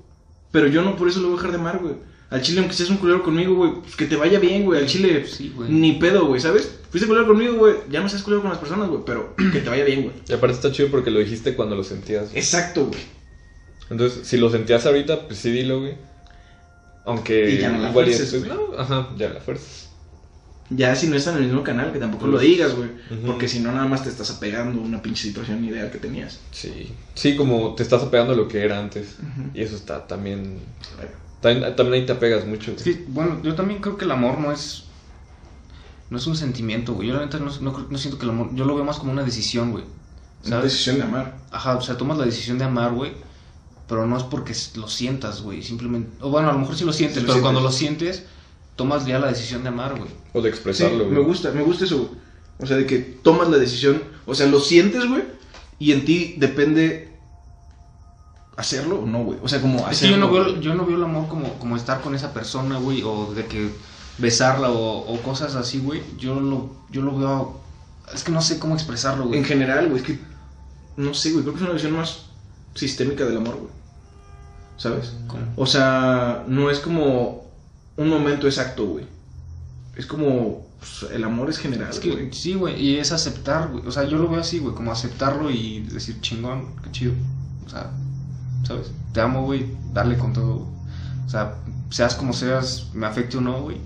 Pero 0.52 0.68
yo 0.68 0.82
no 0.84 0.96
por 0.96 1.08
eso 1.08 1.20
lo 1.20 1.28
voy 1.30 1.36
a 1.36 1.38
dejar 1.42 1.52
de 1.52 1.58
amar, 1.60 1.80
güey. 1.82 1.96
Al 2.30 2.42
chile, 2.42 2.60
aunque 2.62 2.76
seas 2.76 2.90
un 2.90 2.98
culero 2.98 3.22
conmigo, 3.22 3.54
güey, 3.56 3.74
pues 3.82 3.96
que 3.96 4.06
te 4.06 4.16
vaya 4.16 4.40
bien, 4.40 4.64
güey. 4.66 4.80
Al 4.80 4.88
chile, 4.88 5.26
Sí, 5.28 5.52
güey. 5.56 5.70
ni 5.72 5.94
pedo, 5.94 6.26
güey, 6.26 6.42
¿sabes? 6.42 6.80
Fuiste 6.90 7.08
culero 7.08 7.28
conmigo, 7.28 7.54
güey. 7.56 7.76
Ya 7.92 8.02
no 8.02 8.10
seas 8.10 8.24
culero 8.24 8.42
con 8.42 8.50
las 8.50 8.60
personas, 8.60 8.90
güey, 8.90 9.02
pero 9.06 9.36
que 9.52 9.60
te 9.60 9.70
vaya 9.70 9.84
bien, 9.84 10.04
güey. 10.04 10.16
Y 10.28 10.34
aparte 10.34 10.56
está 10.56 10.72
chido 10.72 10.90
porque 10.90 11.12
lo 11.12 11.20
dijiste 11.20 11.56
cuando 11.56 11.76
lo 11.76 11.84
sentías. 11.84 12.30
güey. 12.30 12.38
Exacto, 12.38 12.86
güey. 12.88 13.00
Entonces, 13.90 14.28
si 14.28 14.38
lo 14.38 14.50
sentías 14.50 14.86
ahorita, 14.86 15.28
pues 15.28 15.40
sí 15.40 15.52
dilo, 15.52 15.82
güey. 15.82 15.96
Aunque 17.06 17.52
Y 17.52 17.58
ya 17.58 17.70
no 17.70 17.80
la 17.80 17.90
igual 17.90 18.10
no, 18.48 18.78
ajá, 18.78 19.10
ya 19.18 19.30
la 19.30 19.40
fuerzas. 19.42 19.90
Ya 20.76 20.96
si 20.96 21.08
no 21.08 21.16
está 21.16 21.32
en 21.32 21.38
el 21.38 21.44
mismo 21.46 21.64
canal, 21.64 21.92
que 21.92 22.00
tampoco 22.00 22.28
lo 22.28 22.40
digas, 22.40 22.76
güey. 22.76 22.90
Porque 23.26 23.48
si 23.48 23.60
no, 23.60 23.72
nada 23.72 23.86
más 23.88 24.04
te 24.04 24.10
estás 24.10 24.32
apegando 24.32 24.82
a 24.82 24.84
una 24.84 25.02
pinche 25.02 25.28
situación 25.28 25.64
ideal 25.64 25.92
que 25.92 25.98
tenías. 26.00 26.40
Sí. 26.52 26.92
Sí, 27.14 27.36
como 27.36 27.76
te 27.76 27.84
estás 27.84 28.02
apegando 28.04 28.34
a 28.34 28.36
lo 28.36 28.48
que 28.48 28.64
era 28.64 28.80
antes. 28.80 29.18
Y 29.54 29.62
eso 29.62 29.76
está 29.76 30.08
también. 30.08 30.60
También, 31.42 31.76
también 31.76 32.02
ahí 32.02 32.06
te 32.06 32.14
apegas 32.14 32.46
mucho. 32.46 32.72
Es 32.72 32.84
que, 32.84 33.06
bueno, 33.10 33.42
yo 33.44 33.54
también 33.56 33.82
creo 33.82 33.98
que 33.98 34.06
el 34.06 34.12
amor 34.12 34.40
no 34.40 34.52
es. 34.52 34.86
No 36.10 36.18
es 36.18 36.28
un 36.28 36.36
sentimiento, 36.36 36.94
güey. 36.94 37.08
Yo 37.10 37.16
la 37.16 37.22
neta 37.22 37.40
no, 37.40 37.52
no, 37.60 37.88
no 37.90 37.98
siento 37.98 38.18
que 38.18 38.26
el 38.26 38.32
amor. 38.32 38.50
Yo 38.54 38.66
lo 38.66 38.76
veo 38.76 38.84
más 38.86 38.98
como 38.98 39.12
una 39.12 39.24
decisión, 39.24 39.72
güey. 39.72 39.84
Una 40.46 40.62
decisión 40.62 40.98
de 40.98 41.04
amar. 41.04 41.36
Ajá, 41.52 41.76
o 41.78 41.82
sea, 41.82 41.98
tomas 41.98 42.18
la 42.18 42.26
decisión 42.26 42.58
de 42.58 42.66
amar, 42.66 42.94
güey. 42.94 43.14
Pero 43.88 44.06
no 44.08 44.18
es 44.18 44.24
porque 44.24 44.54
lo 44.76 44.88
sientas, 44.88 45.42
güey. 45.42 45.62
Simplemente. 45.62 46.10
O 46.22 46.30
bueno, 46.30 46.50
a 46.50 46.54
lo 46.54 46.60
mejor 46.60 46.76
sí 46.76 46.86
lo 46.86 46.94
sientes, 46.94 47.18
Sí 47.18 47.22
lo 47.22 47.28
pero 47.28 47.34
sientes. 47.34 47.44
cuando 47.44 47.62
lo 47.62 47.72
sientes, 47.72 48.24
tomas 48.76 49.06
ya 49.06 49.20
la 49.20 49.28
decisión 49.28 49.64
de 49.64 49.70
amar, 49.70 49.98
güey. 49.98 50.10
O 50.34 50.42
de 50.42 50.50
Sí, 50.50 50.56
expresarlo, 50.56 51.06
me 51.06 51.16
güey. 51.16 51.26
gusta, 51.26 51.52
me 51.52 51.62
gusta 51.64 51.86
eso, 51.86 51.98
güey. 51.98 52.10
O 52.60 52.66
sea, 52.66 52.78
de 52.78 52.86
que 52.86 53.00
tomas 53.00 53.50
la 53.50 53.58
decisión, 53.58 54.02
o 54.26 54.34
sea, 54.36 54.48
lo 54.48 54.60
sientes, 54.60 55.08
güey, 55.08 55.24
y 55.80 55.92
en 55.92 56.06
ti 56.06 56.36
depende 56.38 57.12
hacerlo 58.56 59.00
o 59.00 59.06
no, 59.06 59.24
güey. 59.24 59.40
O 59.42 59.48
sea, 59.48 59.60
como 59.62 59.88
Es 59.90 60.00
que 60.00 60.08
yo 60.10 60.16
hacerlo. 60.16 60.18
no 60.28 60.32
veo, 60.32 60.60
yo 60.62 60.76
no 60.76 60.86
veo 60.86 60.98
el 60.98 61.04
amor 61.04 61.28
como, 61.28 61.54
como 61.60 61.76
estar 61.76 62.02
con 62.02 62.14
esa 62.16 62.34
persona, 62.34 62.78
güey, 62.78 63.02
o 63.04 63.34
de 63.34 63.46
que 63.48 63.70
besarla 64.20 64.70
o, 64.70 65.00
o 65.14 65.22
cosas 65.22 65.56
así, 65.56 65.80
güey. 65.80 66.02
Yo 66.18 66.40
lo, 66.40 66.70
yo 66.92 67.02
lo 67.02 67.18
veo. 67.18 67.60
Es 68.14 68.24
que 68.24 68.32
no 68.32 68.42
sé 68.42 68.60
cómo 68.60 68.76
expresarlo, 68.76 69.26
güey. 69.26 69.40
En 69.40 69.46
general, 69.46 69.88
güey, 69.90 70.02
es 70.02 70.08
que 70.08 70.20
no 70.98 71.14
sé, 71.14 71.32
güey, 71.32 71.42
creo 71.44 71.54
que 71.56 71.60
es 71.60 71.66
una 71.66 71.74
visión 71.74 71.94
más 71.94 72.26
sistémica 72.76 73.26
del 73.26 73.38
amor, 73.38 73.56
güey. 73.56 73.72
¿Sabes? 74.78 75.14
¿Cómo? 75.28 75.42
O 75.56 75.66
sea, 75.66 76.44
no 76.48 76.70
es 76.70 76.80
como 76.80 77.43
un 77.98 78.10
momento 78.10 78.48
exacto, 78.48 78.86
güey. 78.86 79.06
Es 79.96 80.06
como 80.06 80.68
pues, 80.80 81.12
el 81.12 81.24
amor 81.24 81.50
es 81.50 81.58
general, 81.60 81.90
Es 81.90 82.00
que 82.00 82.12
güey. 82.12 82.34
sí, 82.34 82.54
güey, 82.56 82.82
y 82.82 82.98
es 82.98 83.12
aceptar, 83.12 83.70
güey. 83.70 83.86
O 83.86 83.92
sea, 83.92 84.04
yo 84.06 84.18
lo 84.18 84.28
veo 84.30 84.40
así, 84.42 84.60
güey, 84.60 84.74
como 84.76 84.92
aceptarlo 84.92 85.52
y 85.52 85.82
decir 85.82 86.20
chingón, 86.22 86.76
qué 86.84 86.92
chido. 86.92 87.14
O 87.66 87.70
sea, 87.70 87.92
¿sabes? 88.66 88.92
Te 89.14 89.22
amo, 89.22 89.46
güey, 89.46 89.66
darle 89.94 90.18
con 90.18 90.34
todo. 90.34 90.56
güey. 90.60 90.70
O 91.26 91.30
sea, 91.30 91.56
seas 91.90 92.16
como 92.16 92.34
seas, 92.34 92.90
me 92.94 93.06
afecte 93.06 93.38
o 93.38 93.42
no, 93.42 93.62
güey. 93.62 93.78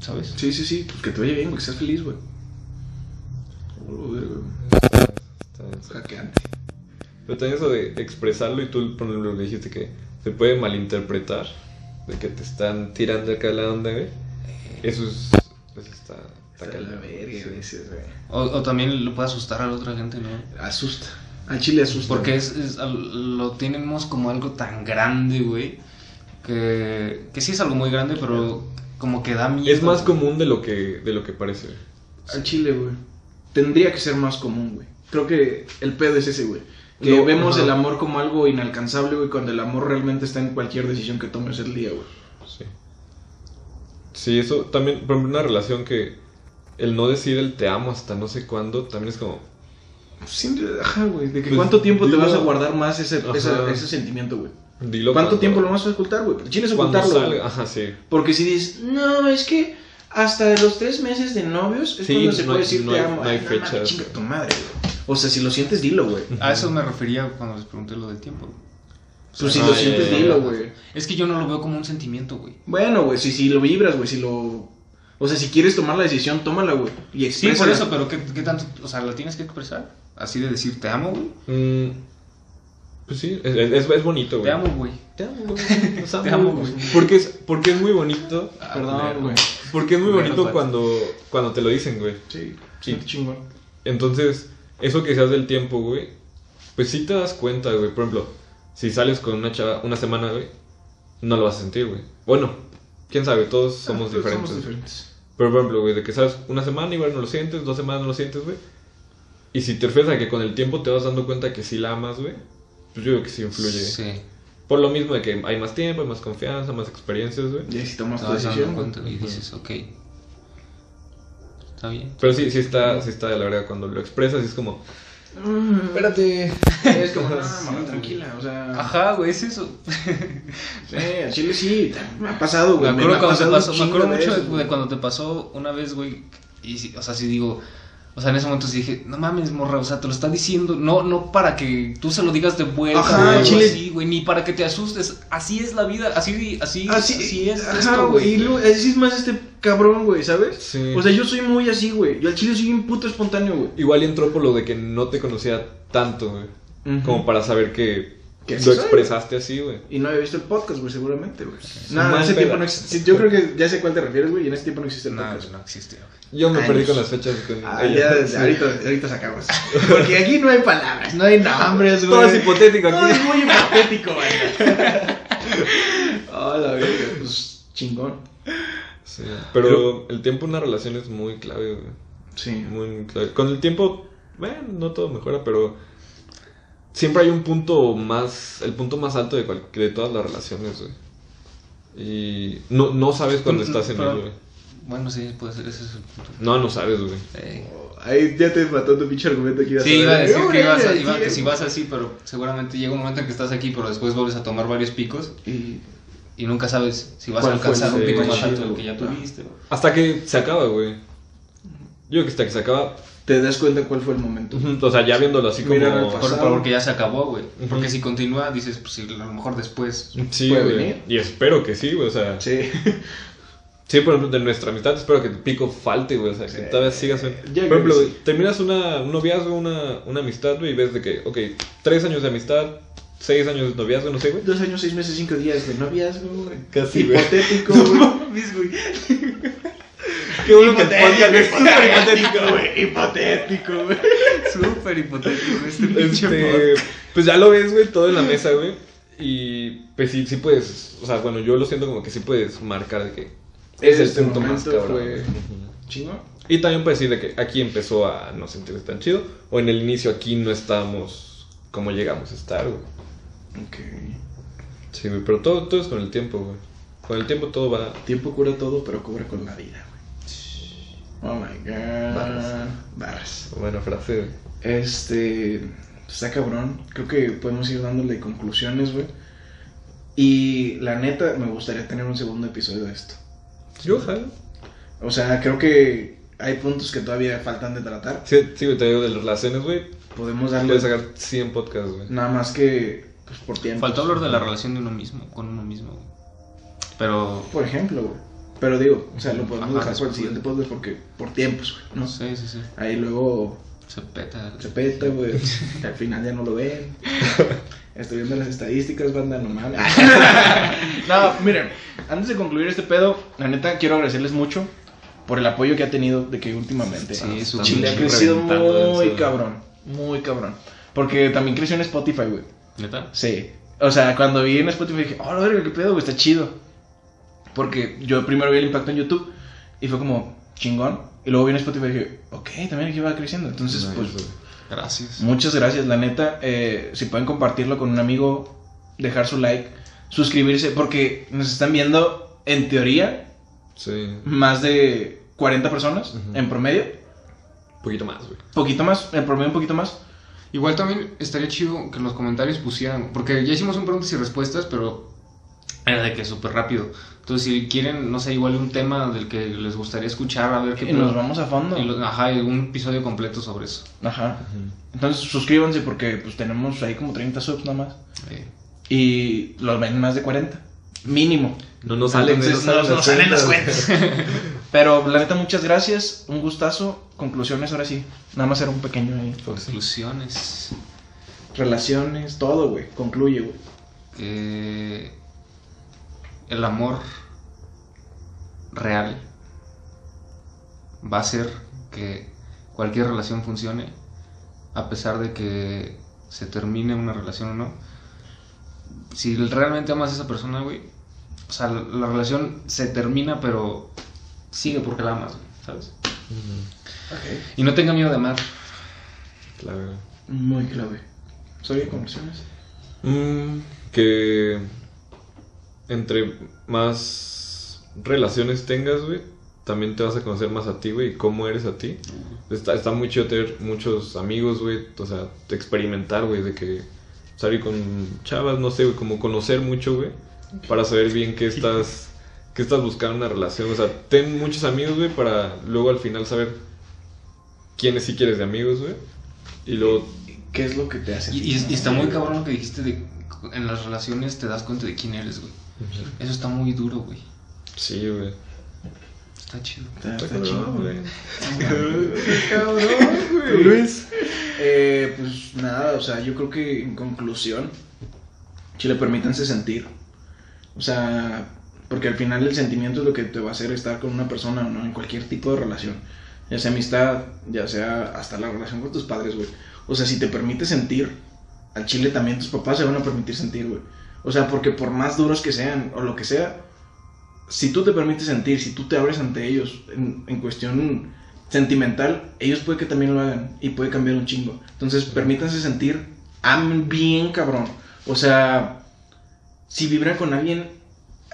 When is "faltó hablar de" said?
293.80-294.28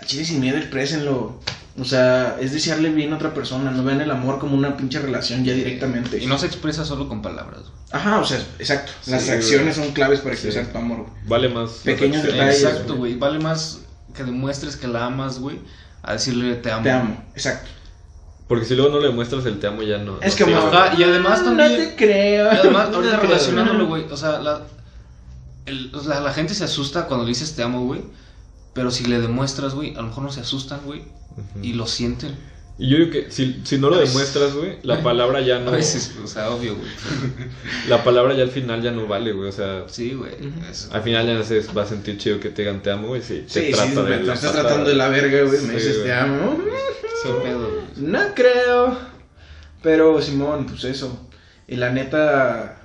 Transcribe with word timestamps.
al 0.01 0.07
chile 0.07 0.25
sin 0.25 0.41
miedo, 0.41 0.57
exprésenlo. 0.59 1.41
O 1.79 1.85
sea, 1.85 2.37
es 2.41 2.53
desearle 2.53 2.91
bien 2.91 3.13
a 3.13 3.17
otra 3.17 3.33
persona, 3.33 3.71
no 3.71 3.85
vean 3.85 4.01
el 4.01 4.11
amor 4.11 4.39
como 4.39 4.55
una 4.57 4.77
pinche 4.77 4.99
relación 4.99 5.45
ya 5.45 5.53
directamente. 5.55 6.19
Y 6.23 6.27
no 6.27 6.37
se 6.39 6.47
expresa 6.47 6.85
solo 6.85 7.09
con 7.09 7.23
palabras. 7.23 7.61
güey. 7.61 7.73
Ajá, 7.93 8.19
o 8.19 8.25
sea, 8.25 8.39
exacto. 8.59 8.93
Las 9.07 9.23
Sí, 9.23 9.31
acciones 9.31 9.77
güey. 9.77 9.87
son 9.87 9.95
claves 9.95 10.21
para 10.21 10.37
Sí. 10.37 10.47
expresar 10.49 10.73
tu 10.73 10.79
amor. 10.79 10.99
güey. 10.99 11.13
Vale 11.27 11.49
más. 11.49 11.71
Pequeños 11.85 12.23
detalles. 12.23 12.63
Exacto, 12.63 12.97
güey. 12.97 13.15
Vale 13.17 13.39
más 13.39 13.81
que 14.15 14.25
demuestres 14.25 14.77
que 14.77 14.89
la 14.89 15.07
amas, 15.07 15.39
güey, 15.39 15.61
a 16.03 16.15
decirle 16.15 16.55
te 16.57 16.71
amo. 16.71 16.83
Te 16.83 16.91
amo, 16.91 17.25
exacto. 17.35 17.71
Porque 18.49 18.65
si 18.67 18.75
luego 18.75 18.91
no 18.91 18.99
le 19.01 19.11
muestras 19.11 19.47
el 19.47 19.61
te 19.61 19.69
amo, 19.69 19.83
ya 19.83 19.99
no. 19.99 20.21
Es 20.21 20.39
no 20.41 20.47
que. 20.47 20.55
Ajá, 20.55 20.93
y 20.99 21.03
además 21.05 21.41
No 21.45 21.55
también- 21.57 21.77
te 21.91 21.95
creo. 21.97 22.53
Y 22.53 22.57
además, 22.57 22.89
No 22.91 22.97
ahorita 22.97 23.19
creo. 23.21 23.31
relacionándolo, 23.31 23.87
güey, 23.87 24.05
o 24.11 24.17
sea, 24.17 24.41
la, 24.41 24.63
el- 25.67 25.93
sea, 26.01 26.21
la 26.21 26.33
gente 26.33 26.53
se 26.55 26.65
asusta 26.65 27.07
cuando 27.07 27.25
le 27.25 27.29
dices 27.31 27.55
te 27.55 27.63
amo, 27.63 27.85
güey. 27.87 28.03
Pero 28.73 28.91
si 28.91 29.05
le 29.05 29.21
demuestras, 29.21 29.75
güey, 29.75 29.95
a 29.95 30.01
lo 30.01 30.09
mejor 30.09 30.23
no 30.25 30.33
se 30.33 30.41
asustan, 30.41 30.81
güey. 30.85 31.03
Y 31.63 31.73
lo 31.75 31.87
sienten. 31.87 32.37
Y 32.79 32.89
yo 32.89 32.97
digo 32.97 33.11
que 33.11 33.31
si, 33.31 33.61
si 33.65 33.77
no 33.77 33.91
lo 33.91 33.99
veces- 33.99 34.15
demuestras, 34.15 34.55
güey, 34.55 34.79
la 34.83 35.03
palabra 35.03 35.41
ya 35.43 35.59
no. 35.61 35.69
A 35.71 35.77
veces, 35.77 36.15
o 36.25 36.27
sea, 36.27 36.51
obvio, 36.51 36.77
güey. 36.77 36.89
La 37.89 38.03
palabra 38.05 38.35
ya 38.35 38.43
al 38.43 38.51
final 38.51 38.81
ya 38.83 38.91
no 38.91 39.07
vale, 39.07 39.33
güey. 39.33 39.49
O 39.49 39.53
sea, 39.53 39.85
Sí, 39.89 40.15
güey. 40.15 40.33
al 40.93 41.03
final 41.03 41.27
ya 41.27 41.35
no 41.35 41.45
se 41.45 41.61
va 41.77 41.83
a 41.83 41.87
sentir 41.87 42.17
chido 42.17 42.41
que 42.41 42.49
te 42.51 42.63
digan 42.63 42.83
te 42.83 42.91
amo, 42.91 43.09
güey. 43.09 43.21
Si 43.23 43.41
te 43.41 43.49
Sí, 43.51 43.67
sí, 43.67 43.73
trata 43.73 44.03
me, 44.03 44.11
de 44.11 44.17
me 44.19 44.23
la 44.25 44.33
estás 44.35 44.51
patada. 44.53 44.69
tratando 44.69 44.91
de 44.91 44.97
la 44.97 45.09
verga, 45.09 45.43
güey. 45.43 45.61
Me 45.63 45.69
Sí, 45.69 45.75
dices 45.75 45.95
güey. 45.97 46.07
te 46.07 46.15
amo. 46.15 46.59
Qué 47.23 47.31
pedo, 47.43 47.69
güey. 47.69 47.83
No 47.97 48.21
creo. 48.35 48.99
Pero, 49.83 50.23
Simón, 50.23 50.67
pues 50.67 50.85
eso. 50.85 51.29
Y 51.69 51.77
la 51.77 51.91
neta. 51.91 52.80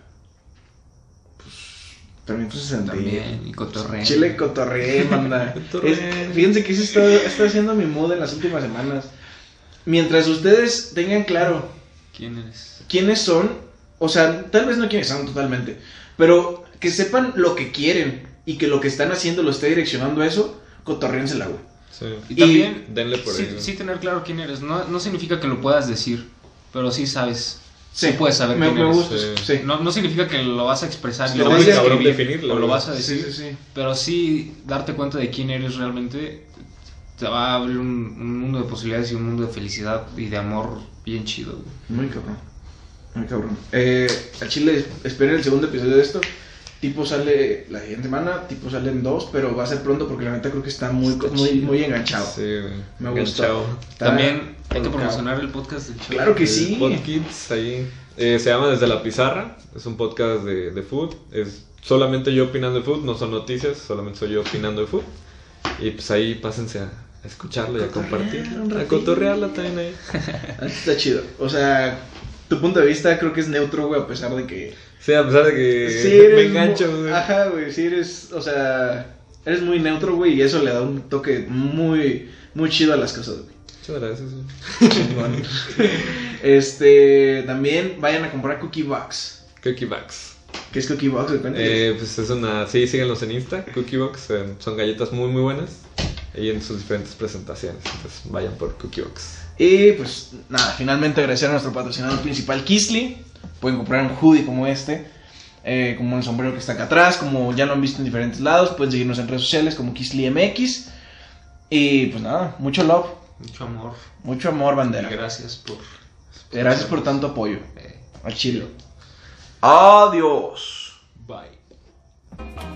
También 2.26 2.50
pues. 2.50 2.70
También, 2.70 3.42
y 3.46 3.52
cotorreo. 3.52 4.04
Chile 4.04 4.36
cotorreé, 4.36 5.04
manda. 5.06 5.54
Cotorreo. 5.72 5.94
Es- 5.94 6.34
fíjense 6.34 6.64
que 6.64 6.74
ese 6.74 6.84
está, 6.84 7.06
está 7.06 7.46
haciendo 7.46 7.76
mi 7.76 7.86
mood 7.86 8.14
en 8.14 8.20
las 8.20 8.34
últimas 8.34 8.64
semanas. 8.64 9.06
Mientras 9.86 10.28
ustedes 10.28 10.94
tengan 10.96 11.24
claro 11.26 11.70
¿Quién 12.18 12.40
eres? 12.40 12.82
quiénes 12.90 13.22
son, 13.22 13.52
o 14.00 14.10
sea, 14.10 14.50
tal 14.50 14.66
vez 14.66 14.78
no 14.78 14.90
quiénes 14.90 15.08
son 15.08 15.28
totalmente, 15.28 15.80
pero 16.18 16.66
que 16.80 16.90
sepan 16.90 17.34
lo 17.36 17.54
que 17.56 17.72
quieren 17.72 18.28
y 18.48 18.58
que 18.58 18.68
lo 18.68 18.80
que 18.82 18.88
están 18.88 19.12
haciendo 19.12 19.44
lo 19.44 19.52
esté 19.52 19.68
direccionando 19.70 20.22
a 20.22 20.26
eso, 20.28 20.60
cotorréensela, 20.84 21.46
güey. 21.46 21.60
Sí. 21.92 22.06
Y, 22.30 22.34
Y 22.34 22.36
también, 22.38 22.86
denle 22.96 23.20
por 23.20 23.34
sí, 23.34 23.44
ahí, 23.44 23.50
güey. 23.52 23.62
sí 23.62 23.74
tener 23.74 24.00
claro 24.00 24.24
quién 24.26 24.40
eres. 24.40 24.62
No, 24.62 24.86
no 24.86 25.00
significa 25.00 25.40
que 25.40 25.48
lo 25.48 25.62
puedas 25.62 25.88
decir, 25.88 26.28
pero 26.74 26.90
sí 26.92 27.06
sabes. 27.06 27.60
Sí, 27.96 28.10
puedes 28.18 28.36
saber 28.36 28.58
me, 28.58 28.66
quién 28.66 28.76
me 28.76 28.82
eres. 28.82 28.96
gusta, 28.98 29.18
Sí. 29.18 29.28
sí. 29.58 29.62
No, 29.64 29.80
no 29.80 29.90
significa 29.92 30.28
que 30.28 30.44
lo 30.44 30.66
vas 30.66 30.84
a 30.84 30.88
expresar 30.88 31.28
y 31.30 31.32
Está 31.32 31.44
lo 31.46 31.50
vas 31.50 31.66
a 31.66 31.72
escribir 31.72 32.08
definirlo, 32.16 32.56
o 32.56 32.60
lo 32.60 32.68
vas 32.68 32.90
a 32.90 32.94
Sí, 32.94 33.14
decir. 33.16 33.34
sí, 33.34 33.44
sí. 33.52 33.58
Pero 33.74 33.96
sí 33.96 34.54
darte 34.66 34.94
cuenta 34.94 35.18
de 35.18 35.30
quién 35.30 35.50
eres 35.50 35.76
realmente 35.76 36.46
te 37.18 37.26
va 37.26 37.54
a 37.54 37.56
abrir 37.56 37.78
un, 37.78 37.88
un 38.20 38.40
mundo 38.42 38.60
de 38.60 38.66
posibilidades 38.66 39.12
y 39.14 39.16
un 39.16 39.24
mundo 39.26 39.48
de 39.48 39.54
felicidad 39.54 40.06
y 40.18 40.26
de 40.26 40.36
amor 40.38 40.82
bien 41.06 41.24
chido. 41.24 41.54
güey. 41.54 41.66
Muy 42.02 42.08
cabrón. 42.08 42.38
Muy 43.14 43.26
cabrón. 43.28 43.58
Eh, 43.72 44.08
al 44.42 44.50
chile, 44.50 44.86
esperen 45.06 45.36
el 45.36 45.44
segundo 45.46 45.68
episodio 45.68 45.96
de 45.96 46.02
esto. 46.04 46.20
Tipo 46.86 47.04
sale 47.04 47.66
la 47.72 47.80
siguiente 47.80 48.04
semana, 48.04 48.48
tipo 48.48 48.70
sale 48.70 48.92
en 48.92 49.02
dos, 49.02 49.30
pero 49.32 49.56
va 49.56 49.64
a 49.64 49.68
ser 49.68 49.82
pronto 49.82 50.08
porque 50.08 50.26
la 50.26 50.34
neta 50.34 50.52
creo 50.52 50.62
que 50.62 50.70
está 50.70 50.92
muy, 50.92 51.14
Está 51.14 51.30
muy, 51.30 51.84
enganchado. 51.84 52.26
Sí, 52.26 52.42
güey. 52.44 52.74
Me 53.00 53.10
Enganchado. 53.10 53.62
gustó. 53.62 53.80
Está 53.90 54.06
También 54.06 54.56
hay 54.70 54.82
que 54.84 54.90
promocionar 54.90 55.40
el 55.40 55.50
podcast 55.50 55.88
del 55.90 55.98
show. 55.98 56.08
Claro 56.10 56.36
que 56.36 56.44
El 56.44 56.50
sí. 56.50 56.76
Podkids 56.80 57.52
ahí. 57.52 57.90
Eh, 58.18 58.38
se 58.40 58.50
llama 58.52 58.68
Desde 58.70 58.86
la 58.86 59.02
Pizarra. 59.02 59.58
Es 59.76 59.86
un 59.88 59.98
podcast 59.98 60.44
de, 60.44 60.70
de 60.72 60.82
food. 60.84 61.16
Es 61.32 61.66
solamente 61.82 62.32
yo 62.36 62.46
opinando 62.46 62.78
de 62.80 62.86
food. 62.86 63.04
No 63.04 63.18
son 63.18 63.32
noticias. 63.32 63.78
Solamente 63.80 64.20
soy 64.20 64.30
yo 64.34 64.42
opinando 64.42 64.82
de 64.82 64.88
food. 64.88 65.04
Y 65.80 65.90
pues 65.92 66.12
ahí 66.12 66.36
pásense 66.36 66.80
a, 66.80 66.84
a 67.24 67.28
escucharlo 67.28 67.80
y 67.80 67.84
a 67.84 67.88
Cotorrear 67.88 68.12
compartir. 68.12 68.60
un 68.62 68.78
A 68.78 68.86
cotorrearla 68.86 69.48
también 69.48 69.80
ahí. 69.80 69.96
Ah, 70.62 70.66
Está 70.68 70.96
chido. 70.96 71.22
O 71.40 71.50
sea, 71.50 71.98
tu 72.48 72.62
punto 72.62 72.80
de 72.80 72.86
vista 72.86 73.18
creo 73.18 73.34
que 73.34 73.42
es 73.42 73.48
neutro, 73.48 73.88
güey, 73.88 74.00
a 74.02 74.06
pesar 74.08 74.36
de 74.36 74.46
que. 74.46 74.76
Sí, 75.00 75.14
a 75.14 75.26
pesar 75.26 75.46
de 75.46 75.54
que 75.54 76.00
Sí, 76.02 76.14
eres 76.16 76.36
me 76.36 76.42
engancho, 76.48 77.00
güey. 77.00 77.12
Ajá, 77.14 77.48
güey, 77.50 77.72
sí 77.72 77.86
eres. 77.86 78.32
O 78.32 78.42
sea, 78.42 79.16
eres 79.46 79.62
muy 79.62 79.80
neutro, 79.80 80.16
güey, 80.16 80.34
y 80.34 80.42
eso 80.42 80.64
le 80.64 80.72
da 80.72 80.82
un 80.82 81.10
toque 81.10 81.46
muy, 81.48 82.30
muy 82.54 82.70
chido 82.70 82.94
a 82.94 82.98
las 82.98 83.14
cosas, 83.14 83.36
güey. 83.36 83.56
Muchas 83.88 84.02
gracias. 84.02 84.30
güey. 85.16 85.90
Este, 86.44 87.44
también 87.48 87.98
vayan 88.00 88.24
a 88.24 88.32
comprar 88.32 88.60
Cookie 88.60 88.84
Box. 88.84 89.46
Cookie 89.64 89.86
Box. 89.86 90.34
¿Qué 90.72 90.80
es 90.80 90.88
Cookie 90.88 91.08
Box? 91.08 91.32
Eh, 91.56 91.96
pues 91.98 92.20
es 92.20 92.30
una. 92.30 92.68
Sí, 92.68 92.88
síganlos 92.88 93.24
en 93.24 93.32
Insta. 93.32 93.66
Cookie 93.74 93.98
Box. 93.98 94.30
eh, 94.30 94.46
son 94.60 94.78
galletas 94.78 95.12
muy, 95.12 95.30
muy 95.30 95.42
buenas. 95.42 95.80
Y 96.36 96.50
en 96.50 96.62
sus 96.62 96.80
diferentes 96.80 97.14
presentaciones. 97.16 97.82
Entonces 97.86 98.22
vayan 98.26 98.54
por 98.58 98.76
Cookie 98.78 99.02
Box. 99.02 99.38
Y 99.58 99.94
pues 99.94 100.32
nada, 100.50 100.74
finalmente 100.78 101.22
agradecer 101.22 101.50
a 101.50 101.54
nuestro 101.54 101.72
patrocinador 101.72 102.20
principal, 102.20 102.64
Kisly. 102.64 103.18
Pueden 103.66 103.80
comprar 103.80 104.06
un 104.06 104.16
hoodie 104.22 104.46
como 104.46 104.68
este, 104.68 105.08
eh, 105.64 105.96
como 105.98 106.18
el 106.18 106.24
sombrero 106.24 106.54
que 106.54 106.60
está 106.60 106.74
acá 106.74 106.84
atrás, 106.84 107.18
como 107.18 107.52
ya 107.52 107.66
lo 107.66 107.74
han 107.74 107.82
visto 107.82 107.98
en 107.98 108.06
diferentes 108.06 108.40
lados. 108.40 108.70
Pueden 108.78 108.92
seguirnos 108.92 109.18
en 109.18 109.28
redes 109.28 109.42
sociales 109.42 109.74
como 109.74 109.92
KislyMX. 109.92 110.90
Y 111.72 112.06
pues 112.06 112.22
nada, 112.22 112.56
mucho 112.60 112.84
love, 112.84 113.08
Mucho 113.40 113.64
amor. 113.64 113.94
mucho 114.24 114.50
amor, 114.50 114.76
Y 114.76 114.78
bandera. 114.78 115.10
gracias 115.10 115.56
por. 115.56 115.78
Gracias 116.52 116.86
por 116.86 117.04
tanto 117.04 117.26
apoyo. 117.26 117.58
Eh, 117.78 118.00
Al 118.24 118.36
chile. 118.36 118.68
Adiós. 119.62 120.94
bye. 121.26 122.75